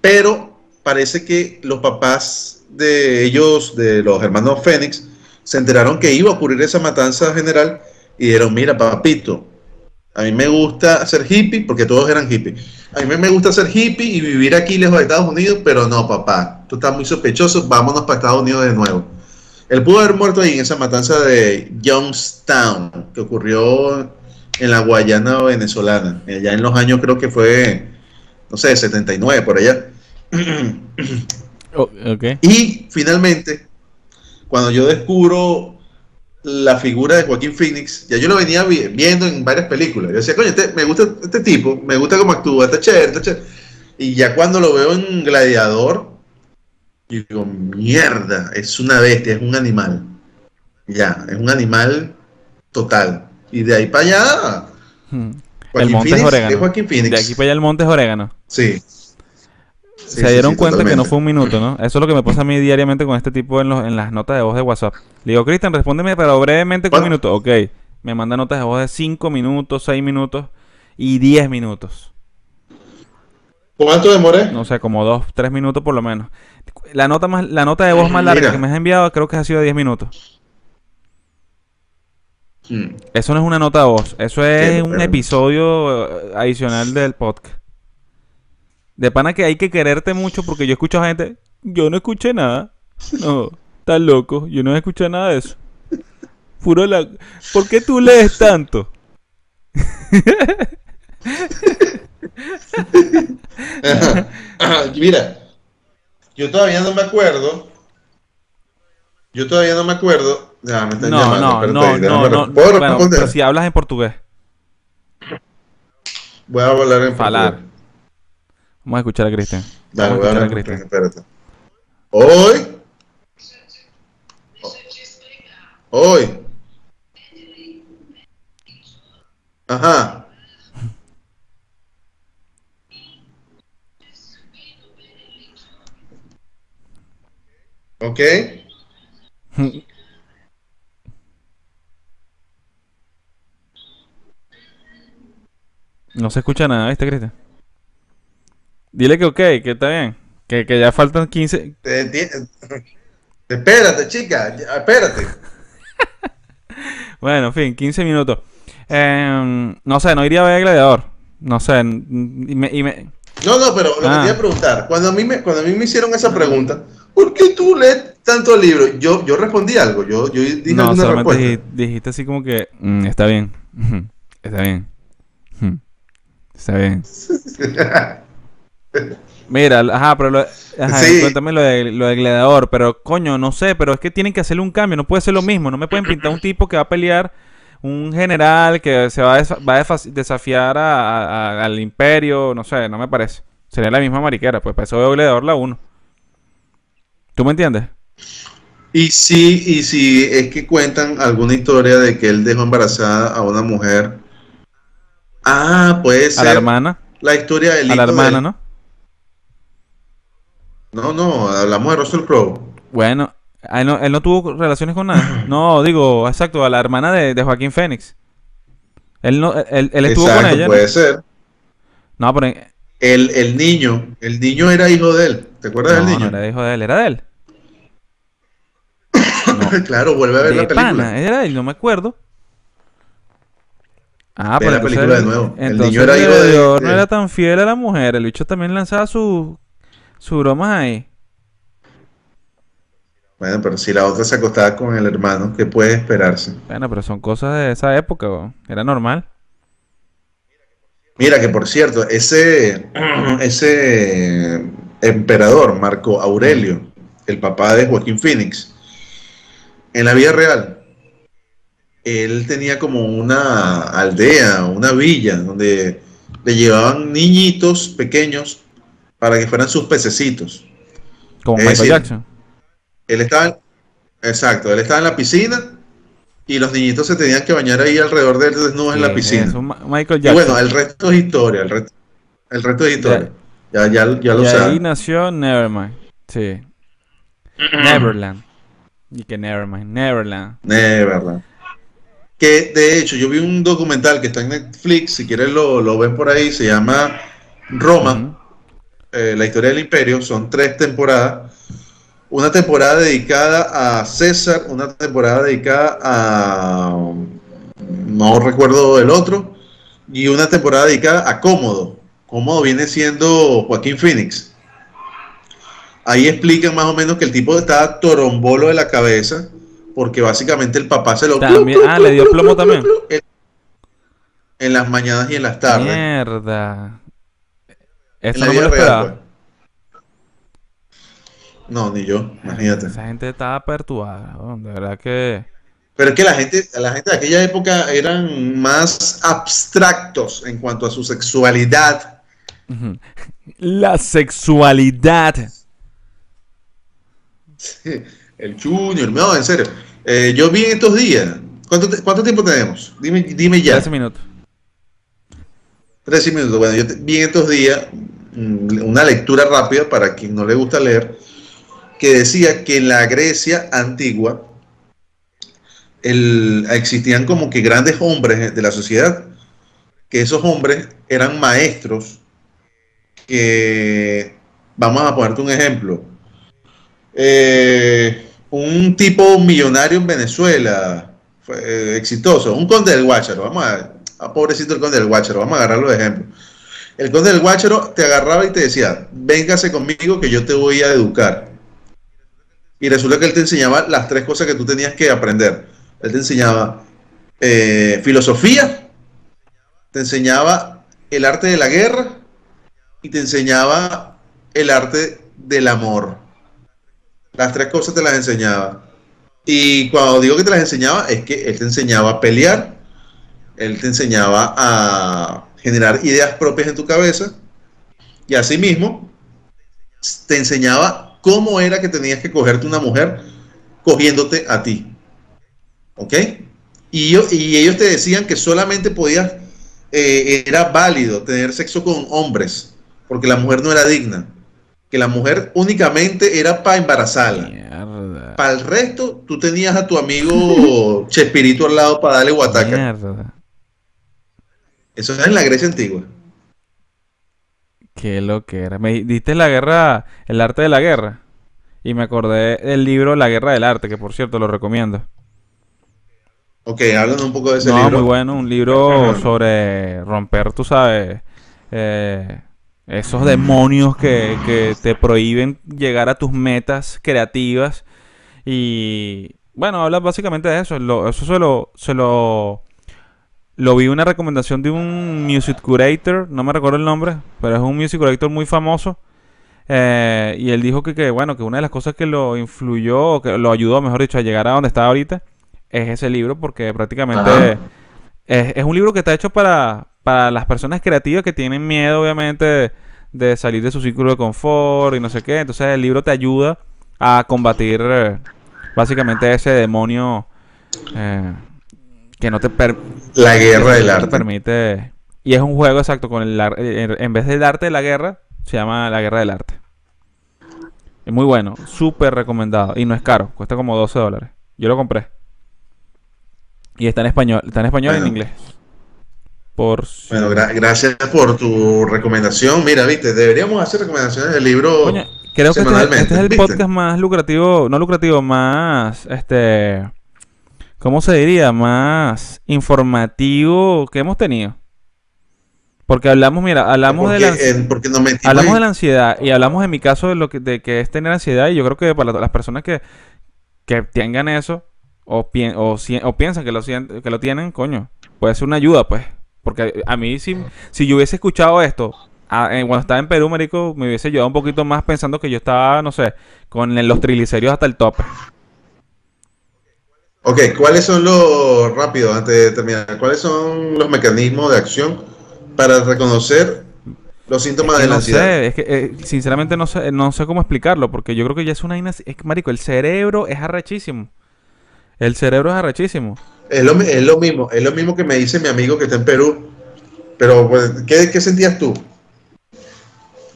[0.00, 5.04] Pero parece que los papás de ellos, de los hermanos Fénix,
[5.44, 7.80] se enteraron que iba a ocurrir esa matanza general
[8.18, 9.46] y dijeron, mira, papito,
[10.14, 12.60] a mí me gusta ser hippie, porque todos eran hippies.
[12.92, 16.06] A mí me gusta ser hippie y vivir aquí lejos de Estados Unidos, pero no,
[16.06, 19.04] papá, tú estás muy sospechoso, vámonos para Estados Unidos de nuevo.
[19.68, 24.12] Él pudo haber muerto ahí en esa matanza de Youngstown, que ocurrió
[24.60, 27.88] en la Guayana venezolana, allá en los años creo que fue,
[28.50, 29.86] no sé, 79 por allá.
[31.76, 32.24] Oh, ok.
[32.42, 33.66] Y finalmente,
[34.46, 35.73] cuando yo descubro
[36.44, 40.10] la figura de Joaquín Phoenix, ya yo lo venía vi- viendo en varias películas.
[40.12, 43.20] Yo decía, coño, este- me gusta este tipo, me gusta cómo actúa, está chévere, está
[43.22, 43.42] chévere.
[43.98, 46.10] Y ya cuando lo veo en Gladiador,
[47.08, 50.02] yo digo, mierda, es una bestia, es un animal.
[50.86, 52.14] Ya, es un animal
[52.72, 53.28] total.
[53.50, 54.64] Y de ahí para allá,
[55.10, 55.30] Hmm.
[55.74, 56.50] El Joaquín monte es Phoenix orégano.
[56.52, 57.10] es Joaquín Phoenix.
[57.10, 58.34] De aquí para allá el monte es orégano.
[58.46, 58.82] Sí.
[60.14, 61.74] Sí, Se dieron sí, cuenta que no fue un minuto, ¿no?
[61.74, 63.96] Eso es lo que me pasa a mí diariamente con este tipo en, los, en
[63.96, 64.94] las notas de voz de WhatsApp.
[65.24, 67.34] Le digo, Cristian, respóndeme, pero brevemente con un minuto.
[67.34, 67.48] Ok.
[68.02, 70.46] Me manda notas de voz de 5 minutos, 6 minutos
[70.96, 72.12] y 10 minutos.
[73.76, 74.52] ¿Cuánto demoré?
[74.52, 76.28] No sé, como 2, 3 minutos por lo menos.
[76.92, 78.52] La nota, más, la nota de voz más larga Mira.
[78.52, 80.40] que me has enviado creo que ha sido de 10 minutos.
[82.68, 82.96] Hmm.
[83.12, 84.14] Eso no es una nota de voz.
[84.18, 87.63] Eso es un episodio eh, adicional del podcast.
[88.96, 91.36] De pana que hay que quererte mucho porque yo escucho a gente.
[91.62, 92.72] Yo no escuché nada.
[93.20, 94.46] No, estás loco.
[94.48, 95.56] Yo no escuché nada de eso.
[96.62, 97.06] Puro la...
[97.52, 98.90] ¿Por qué tú lees tanto?
[104.94, 105.38] Mira,
[106.36, 107.68] yo todavía no me acuerdo.
[109.32, 110.54] Yo todavía no me acuerdo.
[110.62, 112.54] Ya, me están No, llamando, no, espérate, no, no, no.
[112.54, 114.14] ¿Puedo Bueno, pero si hablas en portugués.
[116.46, 117.52] Voy a hablar en Falar.
[117.54, 117.73] portugués.
[118.84, 119.62] Vamos a escuchar a Cristian.
[119.92, 120.82] Dale, Vamos a escuchar a, Cristian.
[120.82, 121.20] Espérate.
[122.10, 122.74] Hoy.
[125.90, 126.40] Hoy.
[129.66, 130.26] Ajá.
[138.00, 138.20] ok.
[146.14, 147.43] No se escucha nada, ¿viste, Cristian?
[148.96, 150.16] Dile que ok, que está bien.
[150.46, 151.74] Que, que ya faltan 15.
[151.82, 152.48] Te enti-
[153.48, 155.26] Espérate, chica, espérate.
[157.20, 158.38] Bueno, en fin, 15 minutos.
[158.88, 161.04] Em, no sé, no iría a ver Gladiador.
[161.40, 161.78] No sé.
[161.80, 162.04] n-
[162.48, 163.10] Y me, y me-
[163.46, 164.20] No, no, pero lo que Ah.
[164.20, 166.82] te iba a preguntar, cuando a mí me, cuando a mí me hicieron esa pregunta,
[167.14, 168.98] ¿por qué tú lees tanto libro?
[168.98, 171.64] Yo, yo respondí algo, yo, yo dije No, alguna solamente respuesta.
[171.64, 173.52] dij- dijiste así como que "Mm, está bien.
[174.42, 174.86] Está bien.
[176.54, 177.02] Está bien.
[179.48, 181.20] Mira, ajá, pero lo, ajá, Sí.
[181.20, 184.40] cuéntame lo de, lo de Gladiador, pero coño, no sé, pero es que tienen que
[184.40, 186.76] hacerle un cambio, no puede ser lo mismo, no me pueden pintar un tipo que
[186.76, 187.32] va a pelear,
[187.82, 192.88] un general que se va a, va a desafiar a- a- al imperio, no sé,
[192.88, 193.42] no me parece.
[193.68, 195.78] Sería la misma mariquera, pues para eso veo Gladiador la 1.
[197.34, 197.84] ¿Tú me entiendes?
[198.92, 203.42] Y si, y si es que cuentan alguna historia de que él dejó embarazada a
[203.42, 204.18] una mujer.
[205.44, 208.40] Ah, puede A ser la hermana, la historia del a la hijo hermana.
[208.40, 208.56] ¿no?
[210.94, 212.60] No, no, hablamos de Russell Crowe.
[212.92, 213.34] Bueno,
[213.68, 215.22] ah, él no, él no tuvo relaciones con nadie.
[215.48, 218.16] No, digo, exacto, a la hermana de, de Joaquín Fénix.
[219.22, 220.64] Él no, él, él estuvo con ella.
[220.64, 220.66] ¿no?
[220.66, 221.22] puede ser.
[222.18, 222.54] No, pero
[223.00, 225.48] El, el niño, el niño era hijo de él.
[225.60, 226.28] ¿Te acuerdas no, del no niño?
[226.38, 227.22] era hijo de él, era de él.
[229.86, 230.88] claro, vuelve a ver De la película.
[230.90, 232.16] pana, era de él, no me acuerdo.
[234.36, 235.54] Ah, Ve pero la película de el- nuevo.
[235.58, 238.16] El niño era hijo de- Gladiador no de- era tan fiel a la mujer.
[238.16, 239.56] El bicho también lanzaba sus
[240.18, 241.06] su bromas ahí.
[243.38, 246.54] Bueno, pero si la otra se acostaba con el hermano, ¿qué puede esperarse?
[246.66, 248.54] Bueno, pero son cosas de esa época.
[248.68, 249.28] Era normal.
[251.18, 252.88] Mira que por cierto, ese,
[253.40, 254.64] ese
[255.00, 256.80] emperador, Marco Aurelio,
[257.26, 258.74] el papá de Joaquín Phoenix,
[259.92, 260.82] en la vida real,
[262.02, 266.00] él tenía como una aldea, una villa, donde
[266.44, 268.63] le llevaban niñitos pequeños
[269.24, 270.66] para que fueran sus pececitos.
[271.42, 272.24] Como Es Michael decir, Jackson.
[273.08, 273.58] Él estaba,
[274.20, 275.78] exacto, él estaba en la piscina
[276.46, 279.46] y los niñitos se tenían que bañar ahí alrededor de él desnudos en la piscina.
[279.86, 280.34] Michael Y Jackson.
[280.34, 281.92] bueno, el resto es historia, el resto,
[282.50, 283.32] el resto es historia.
[283.72, 284.80] Ya, ya, ya lo y ahí sabes.
[284.82, 285.94] nació Nevermind.
[286.28, 286.60] Sí.
[287.72, 288.42] Neverland.
[289.10, 289.86] Y que Nevermind.
[289.90, 290.58] Neverland.
[290.64, 291.42] Neverland.
[292.36, 295.96] Que de hecho, yo vi un documental que está en Netflix, si quieres lo, lo
[295.98, 297.18] ven por ahí, se llama
[297.70, 298.38] Roma.
[299.14, 301.52] Eh, la historia del imperio, son tres temporadas.
[302.30, 307.12] Una temporada dedicada a César, una temporada dedicada a...
[308.06, 309.54] no recuerdo el otro,
[310.12, 311.96] y una temporada dedicada a Cómodo.
[312.26, 314.52] Cómodo viene siendo Joaquín Phoenix.
[316.04, 319.48] Ahí explican más o menos que el tipo estaba torombolo de la cabeza,
[319.94, 321.38] porque básicamente el papá se lo...
[321.38, 322.82] También- ah, le dio plomo también.
[323.08, 323.20] En,
[324.58, 325.86] en las mañanas y en las tardes.
[325.86, 326.98] Mierda.
[328.30, 329.02] Eso no me lo real, esperaba.
[329.14, 329.24] pues.
[331.68, 332.86] No, ni yo, imagínate.
[332.86, 334.36] Esa gente estaba perturbada.
[334.58, 335.44] De verdad que.
[335.96, 340.86] Pero es que la gente, la gente de aquella época eran más abstractos en cuanto
[340.86, 342.22] a su sexualidad.
[343.58, 345.34] La sexualidad.
[348.38, 349.66] El junior, no, en serio.
[350.04, 351.36] Eh, yo vi en estos días.
[351.68, 352.94] ¿Cuánto, te- cuánto tiempo tenemos?
[353.00, 353.74] Dime, dime ya.
[353.74, 354.20] 13 minutos.
[356.04, 356.58] 13 minutos.
[356.58, 357.86] Bueno, yo te- vi en estos días
[358.36, 361.16] una lectura rápida para quien no le gusta leer,
[361.98, 364.42] que decía que en la Grecia antigua
[366.02, 369.24] el- existían como que grandes hombres de la sociedad,
[370.08, 372.20] que esos hombres eran maestros,
[373.26, 374.34] que
[374.76, 376.02] vamos a ponerte un ejemplo.
[377.14, 381.12] Eh, un tipo millonario en Venezuela,
[381.48, 385.58] eh, exitoso, un conde del Guácharo, vamos a, a pobrecito el conde del Guácharo, vamos
[385.58, 386.36] a agarrarlo de ejemplo.
[386.96, 390.82] El conde del Guácharo te agarraba y te decía, véngase conmigo que yo te voy
[390.82, 391.48] a educar.
[392.78, 395.66] Y resulta que él te enseñaba las tres cosas que tú tenías que aprender.
[396.00, 396.84] Él te enseñaba
[397.40, 398.88] eh, filosofía,
[399.90, 402.18] te enseñaba el arte de la guerra
[403.02, 404.18] y te enseñaba
[404.52, 406.18] el arte del amor.
[407.32, 408.84] Las tres cosas te las enseñaba.
[409.44, 412.76] Y cuando digo que te las enseñaba, es que él te enseñaba a pelear,
[413.56, 417.32] él te enseñaba a generar ideas propias en tu cabeza,
[418.28, 419.10] y asimismo
[420.26, 423.20] te enseñaba cómo era que tenías que cogerte una mujer
[423.82, 424.86] cogiéndote a ti.
[425.96, 426.14] ¿Ok?
[426.90, 429.32] Y, yo, y ellos te decían que solamente podías,
[429.90, 432.74] eh, era válido tener sexo con hombres,
[433.08, 434.26] porque la mujer no era digna,
[434.90, 438.34] que la mujer únicamente era para embarazarla.
[438.36, 442.76] Para el resto, tú tenías a tu amigo Chespirito al lado para darle guataca.
[442.76, 443.33] Mierda.
[444.96, 446.02] Eso era en la Grecia antigua.
[447.94, 448.78] Qué lo que era.
[448.78, 451.20] Me diste la guerra, el arte de la guerra.
[451.84, 455.06] Y me acordé del libro La guerra del arte, que por cierto lo recomiendo.
[456.64, 457.98] Ok, háblanos un poco de ese No, libro.
[457.98, 461.22] muy bueno, un libro sobre romper, tú sabes,
[461.70, 462.42] eh,
[462.86, 467.84] esos demonios que, que te prohíben llegar a tus metas creativas.
[468.44, 470.78] Y bueno, habla básicamente de eso.
[470.78, 472.62] Lo- eso se lo, se lo,
[473.56, 477.60] lo vi una recomendación de un music curator, no me recuerdo el nombre, pero es
[477.60, 478.98] un music curator muy famoso.
[479.68, 483.14] Eh, y él dijo que, que, bueno, que una de las cosas que lo influyó,
[483.14, 485.22] o que lo ayudó, mejor dicho, a llegar a donde está ahorita,
[485.70, 487.58] es ese libro, porque prácticamente
[488.26, 492.02] es, es un libro que está hecho para, para las personas creativas que tienen miedo,
[492.02, 492.72] obviamente, de,
[493.12, 495.40] de salir de su círculo de confort y no sé qué.
[495.40, 496.58] Entonces el libro te ayuda
[496.98, 498.18] a combatir eh,
[498.76, 500.26] básicamente ese demonio
[500.94, 501.32] eh,
[502.24, 502.76] que no te, per-
[503.14, 504.08] La guerra del no te arte.
[504.08, 504.92] permite.
[505.24, 506.40] Y es un juego exacto con el
[506.98, 509.60] en vez del arte de la guerra, se llama la guerra del arte.
[511.04, 512.72] Es muy bueno, súper recomendado.
[512.76, 514.30] Y no es caro, cuesta como 12 dólares.
[514.56, 515.08] Yo lo compré.
[516.78, 518.16] Y está en español, está en español y en Bueno.
[518.16, 518.30] inglés.
[519.54, 522.64] Por Bueno, gra- gracias por tu recomendación.
[522.64, 524.92] Mira, viste, deberíamos hacer recomendaciones del libro.
[525.34, 526.36] Creo que este, es- este es el ¿viste?
[526.36, 529.90] podcast más lucrativo, no lucrativo, más, este,
[530.84, 531.50] ¿cómo se diría?
[531.50, 534.54] Más informativo que hemos tenido.
[535.86, 539.64] Porque hablamos, mira, hablamos de la, eh, porque metimos hablamos de la ansiedad y hablamos
[539.64, 541.94] en mi caso de lo que, de que es tener ansiedad y yo creo que
[541.94, 542.80] para las personas que,
[543.64, 544.64] que tengan eso
[545.06, 545.76] o, pien- o,
[546.08, 549.06] o piensan que lo, que lo tienen, coño, puede ser una ayuda, pues.
[549.42, 550.36] Porque a mí, si,
[550.70, 551.94] si yo hubiese escuchado esto
[552.28, 555.28] a- eh, cuando estaba en Perú, marico, me hubiese ayudado un poquito más pensando que
[555.30, 556.12] yo estaba, no sé,
[556.48, 558.02] con los triglicéridos hasta el tope.
[560.24, 565.04] Ok, ¿cuáles son los, rápido, antes de terminar, cuáles son los mecanismos de acción
[565.56, 566.64] para reconocer
[567.28, 568.32] los síntomas Es que de la no ansiedad?
[568.32, 571.44] sé, es que eh, sinceramente no sé, no sé cómo explicarlo, porque yo creo que
[571.44, 571.78] ya es una...
[571.78, 574.10] Es que, marico, el cerebro es arrechísimo.
[574.98, 576.18] El cerebro es arrechísimo.
[576.48, 578.96] Es lo, es lo mismo, es lo mismo que me dice mi amigo que está
[578.96, 579.50] en Perú.
[580.18, 581.74] Pero, pues, ¿qué, qué sentías tú?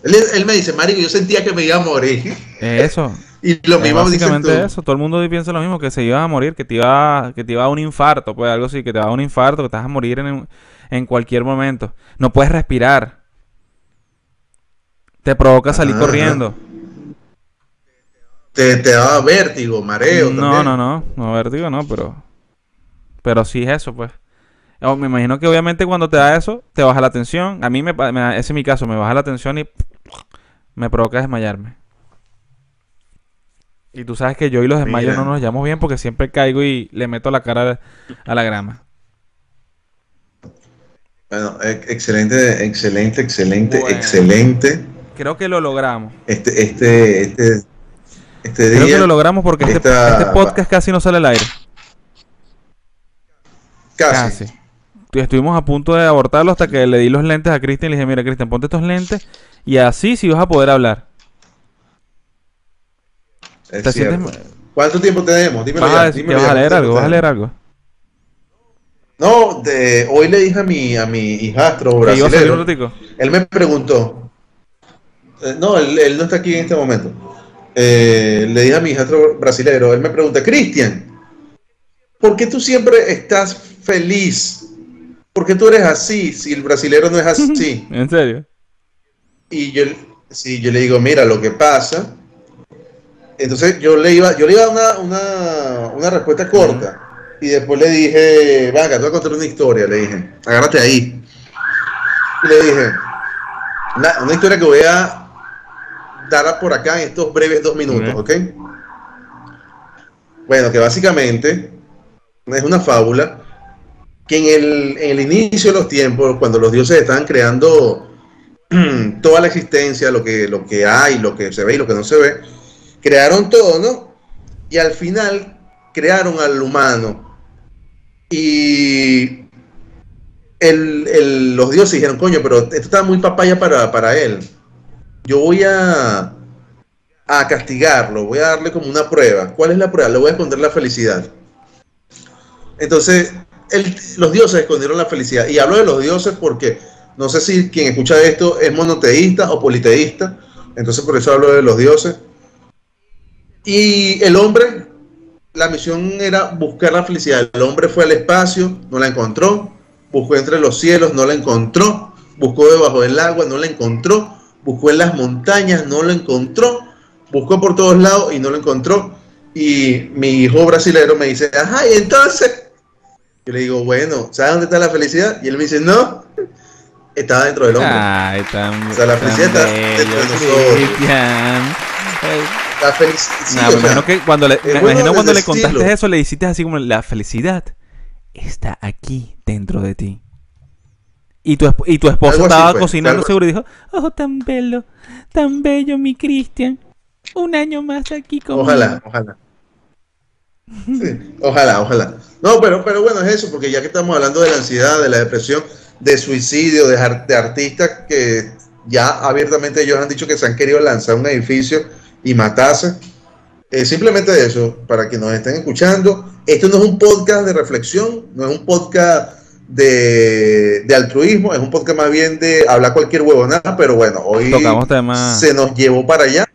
[0.03, 2.35] Él, él me dice, Mario, yo sentía que me iba a morir.
[2.61, 3.13] Eso.
[3.43, 4.83] Y lo mismo básicamente eso.
[4.83, 7.45] Todo el mundo piensa lo mismo, que se iba a morir, que te iba, que
[7.45, 9.21] te iba a dar un infarto, pues algo así, que te va a dar un
[9.21, 10.49] infarto, que te vas a morir en,
[10.91, 11.95] en cualquier momento.
[12.19, 13.21] No puedes respirar.
[15.23, 16.55] Te provoca salir Ajá, corriendo.
[18.53, 20.31] Te, te daba vértigo, mareo.
[20.31, 20.65] No, también.
[20.65, 22.23] no, no, no, vértigo no, pero.
[23.23, 24.13] Pero sí es eso, pues.
[24.81, 27.65] O me imagino que obviamente cuando te da eso, te baja la tensión.
[27.65, 27.93] A mí me,
[28.33, 29.69] ese es mi caso, me baja la tensión y
[30.75, 31.77] me provoca desmayarme.
[33.93, 36.63] Y tú sabes que yo y los desmayos no nos llevamos bien porque siempre caigo
[36.63, 37.81] y le meto la cara
[38.27, 38.85] a la grama.
[41.31, 43.97] Bueno, excelente, excelente, excelente, Bueno.
[43.97, 44.85] excelente.
[45.17, 46.13] Creo que lo logramos.
[46.27, 47.63] Este, este, este,
[48.45, 48.95] este Creo día.
[48.95, 51.45] que lo logramos porque este, esta- este podcast casi no sale al aire.
[53.97, 54.45] Casi.
[54.47, 54.55] Casi.
[55.13, 57.97] Estuvimos a punto de abortarlo hasta que le di los lentes a Cristian y le
[57.97, 59.27] dije, mira Cristian, ponte estos lentes
[59.65, 61.08] y así sí vas a poder hablar.
[63.71, 64.31] Es ¿Te cierto.
[64.31, 64.41] sientes-
[64.75, 65.65] ¿Cuánto tiempo tenemos?
[65.65, 67.51] Dímelo Vas ya, a, dímelo vas leer ¿cuánto algo, vas a tiempo leer algo.
[69.19, 72.65] No, de, hoy le dije a mi, a mi hijastro brasileño.
[73.19, 74.31] Él me preguntó.
[75.43, 77.11] eh, no, él, él no está aquí en este momento.
[77.75, 79.93] Eh, le dije a mi hijastro brasilero.
[79.93, 81.19] Él me pregunta, Cristian,
[82.21, 84.65] ¿por qué tú siempre estás feliz?
[85.33, 87.87] ¿Por qué tú eres así si el brasilero no es así?
[87.91, 88.45] ¿En serio?
[89.51, 89.83] Y yo,
[90.31, 92.15] sí, yo le digo, mira, lo que pasa.
[93.39, 97.01] Entonces yo le iba, yo le iba a dar una, una, una respuesta corta.
[97.41, 99.87] Y después le dije, venga, te voy a contar una historia.
[99.87, 101.25] Le dije, agárrate ahí.
[102.43, 102.93] Y le dije,
[103.97, 105.29] una, una historia que voy a
[106.31, 108.31] dar por acá en estos breves dos minutos, Ok.
[108.31, 108.33] ¿ok?
[110.47, 111.71] Bueno, que básicamente
[112.47, 113.43] es una fábula
[114.27, 118.11] que en el, en el inicio de los tiempos, cuando los dioses estaban creando
[119.23, 121.95] toda la existencia, lo que, lo que hay, lo que se ve y lo que
[121.95, 122.41] no se ve,
[123.01, 124.15] crearon todo, ¿no?
[124.71, 125.59] Y al final
[125.95, 127.37] crearon al humano.
[128.31, 129.47] Y
[130.61, 134.41] el- el- los dioses dijeron, coño, pero esto está muy papaya para, para él.
[135.25, 136.35] Yo voy a,
[137.27, 139.55] a castigarlo, voy a darle como una prueba.
[139.55, 140.09] ¿Cuál es la prueba?
[140.11, 141.25] Le voy a esconder la felicidad.
[142.79, 143.33] Entonces,
[143.71, 145.47] el- los dioses escondieron la felicidad.
[145.49, 146.79] Y hablo de los dioses porque
[147.17, 150.39] no sé si quien escucha esto es monoteísta o politeísta.
[150.77, 152.17] Entonces, por eso hablo de los dioses.
[153.69, 154.87] Y el hombre
[155.53, 157.51] la misión era buscar la felicidad.
[157.53, 159.71] El hombre fue al espacio, no la encontró.
[160.11, 162.15] Buscó entre los cielos, no la encontró.
[162.39, 164.39] Buscó debajo del agua, no la encontró.
[164.65, 166.81] Buscó en las montañas, no la encontró.
[167.31, 169.15] Buscó por todos lados y no la encontró.
[169.55, 172.69] Y mi hijo brasilero me dice, ajá, y entonces.
[173.45, 175.43] Yo le digo, bueno, ¿sabes dónde está la felicidad?
[175.43, 176.25] Y él me dice, no,
[177.15, 177.93] estaba dentro del hombre.
[177.93, 180.59] Ay, tan, o sea, la felicidad está dentro de nosotros.
[182.81, 183.73] La felicidad.
[183.73, 186.79] Me imagino que cuando le, me imagino cuando le contaste eso, le hiciste así como
[186.79, 187.65] la felicidad
[188.35, 190.23] está aquí dentro de ti.
[191.43, 194.85] Y tu, y tu esposo estaba cocinando seguro y dijo, oh, tan bello,
[195.33, 196.79] tan bello mi Cristian.
[197.35, 199.37] Un año más aquí con Ojalá, ojalá.
[200.87, 202.15] Sí, ojalá, ojalá.
[202.43, 205.09] No, pero, pero bueno, es eso, porque ya que estamos hablando de la ansiedad, de
[205.09, 205.63] la depresión,
[206.01, 208.53] de suicidio, de, de artistas que
[208.87, 211.81] ya abiertamente ellos han dicho que se han querido lanzar un edificio
[212.23, 212.95] y matarse.
[213.71, 216.25] Eh, simplemente eso, para que nos estén escuchando.
[216.47, 219.39] Esto no es un podcast de reflexión, no es un podcast
[219.69, 224.51] de, altruismo, es un podcast más bien de hablar cualquier huevonada, pero bueno, hoy
[225.39, 226.47] se nos llevó para allá.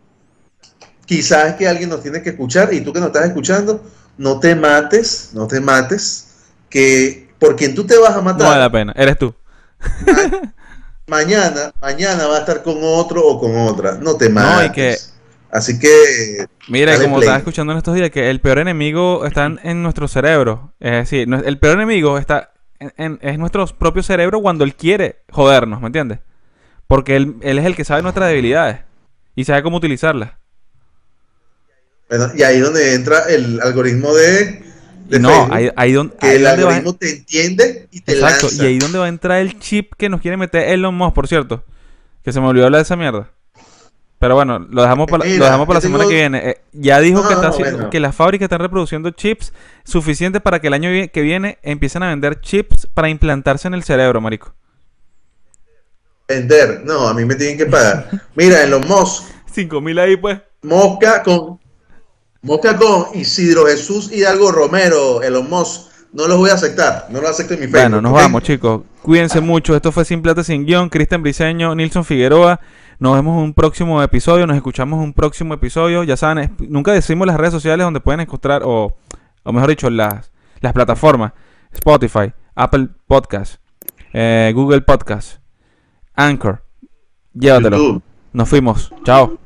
[1.06, 3.84] Quizás es que alguien nos tiene que escuchar y tú que nos estás escuchando,
[4.18, 6.26] no te mates, no te mates,
[6.68, 8.42] que por quien tú te vas a matar.
[8.42, 9.32] No vale la pena, eres tú.
[11.06, 15.13] mañana, mañana va a estar con otro o con otra, no te mates.
[15.54, 16.48] Así que.
[16.66, 20.74] Mira, como estaba escuchando en estos días, que el peor enemigo está en, nuestro cerebro.
[20.80, 25.80] Es decir, el peor enemigo está en, es nuestro propio cerebro cuando él quiere jodernos,
[25.80, 26.18] ¿me entiendes?
[26.88, 28.80] Porque él, él es el que sabe nuestras debilidades
[29.36, 30.32] y sabe cómo utilizarlas.
[32.08, 34.60] Bueno, y ahí donde entra el algoritmo de.
[35.20, 36.16] no, ahí, ahí, donde.
[36.16, 39.56] Que el algoritmo te entiende y te Exacto, y ahí donde va a entrar el
[39.60, 41.64] chip que nos quiere meter Elon Musk, por cierto.
[42.24, 43.30] Que se me olvidó hablar de esa mierda.
[44.24, 46.48] Pero bueno, lo dejamos para, lo dejamos para la semana que viene.
[46.48, 49.52] Eh, ya dijo que, está, que las fábricas están reproduciendo chips
[49.84, 53.82] suficientes para que el año que viene empiecen a vender chips para implantarse en el
[53.82, 54.54] cerebro, marico.
[56.26, 58.08] Vender, no, a mí me tienen que pagar.
[58.34, 59.26] Mira, en los MOS.
[59.52, 60.40] 5 mil ahí, pues.
[60.62, 61.60] Mosca con.
[62.40, 65.90] Mosca con Isidro Jesús Hidalgo Romero, en los MOS.
[66.14, 67.82] No los voy a aceptar, no los acepto en mi Facebook.
[67.82, 68.84] Bueno, nos vamos, chicos.
[69.02, 69.76] Cuídense mucho.
[69.76, 70.88] Esto fue Simplate Sin Guión.
[70.88, 72.58] Cristian Briseño, Nilson Figueroa.
[72.98, 76.04] Nos vemos en un próximo episodio, nos escuchamos en un próximo episodio.
[76.04, 78.96] Ya saben, nunca decimos las redes sociales donde pueden encontrar, o,
[79.42, 81.32] o mejor dicho, las, las plataformas.
[81.72, 83.56] Spotify, Apple Podcast,
[84.12, 85.38] eh, Google Podcast,
[86.14, 86.64] Anchor.
[87.34, 88.00] Llévatelo.
[88.32, 88.92] Nos fuimos.
[89.04, 89.43] Chao.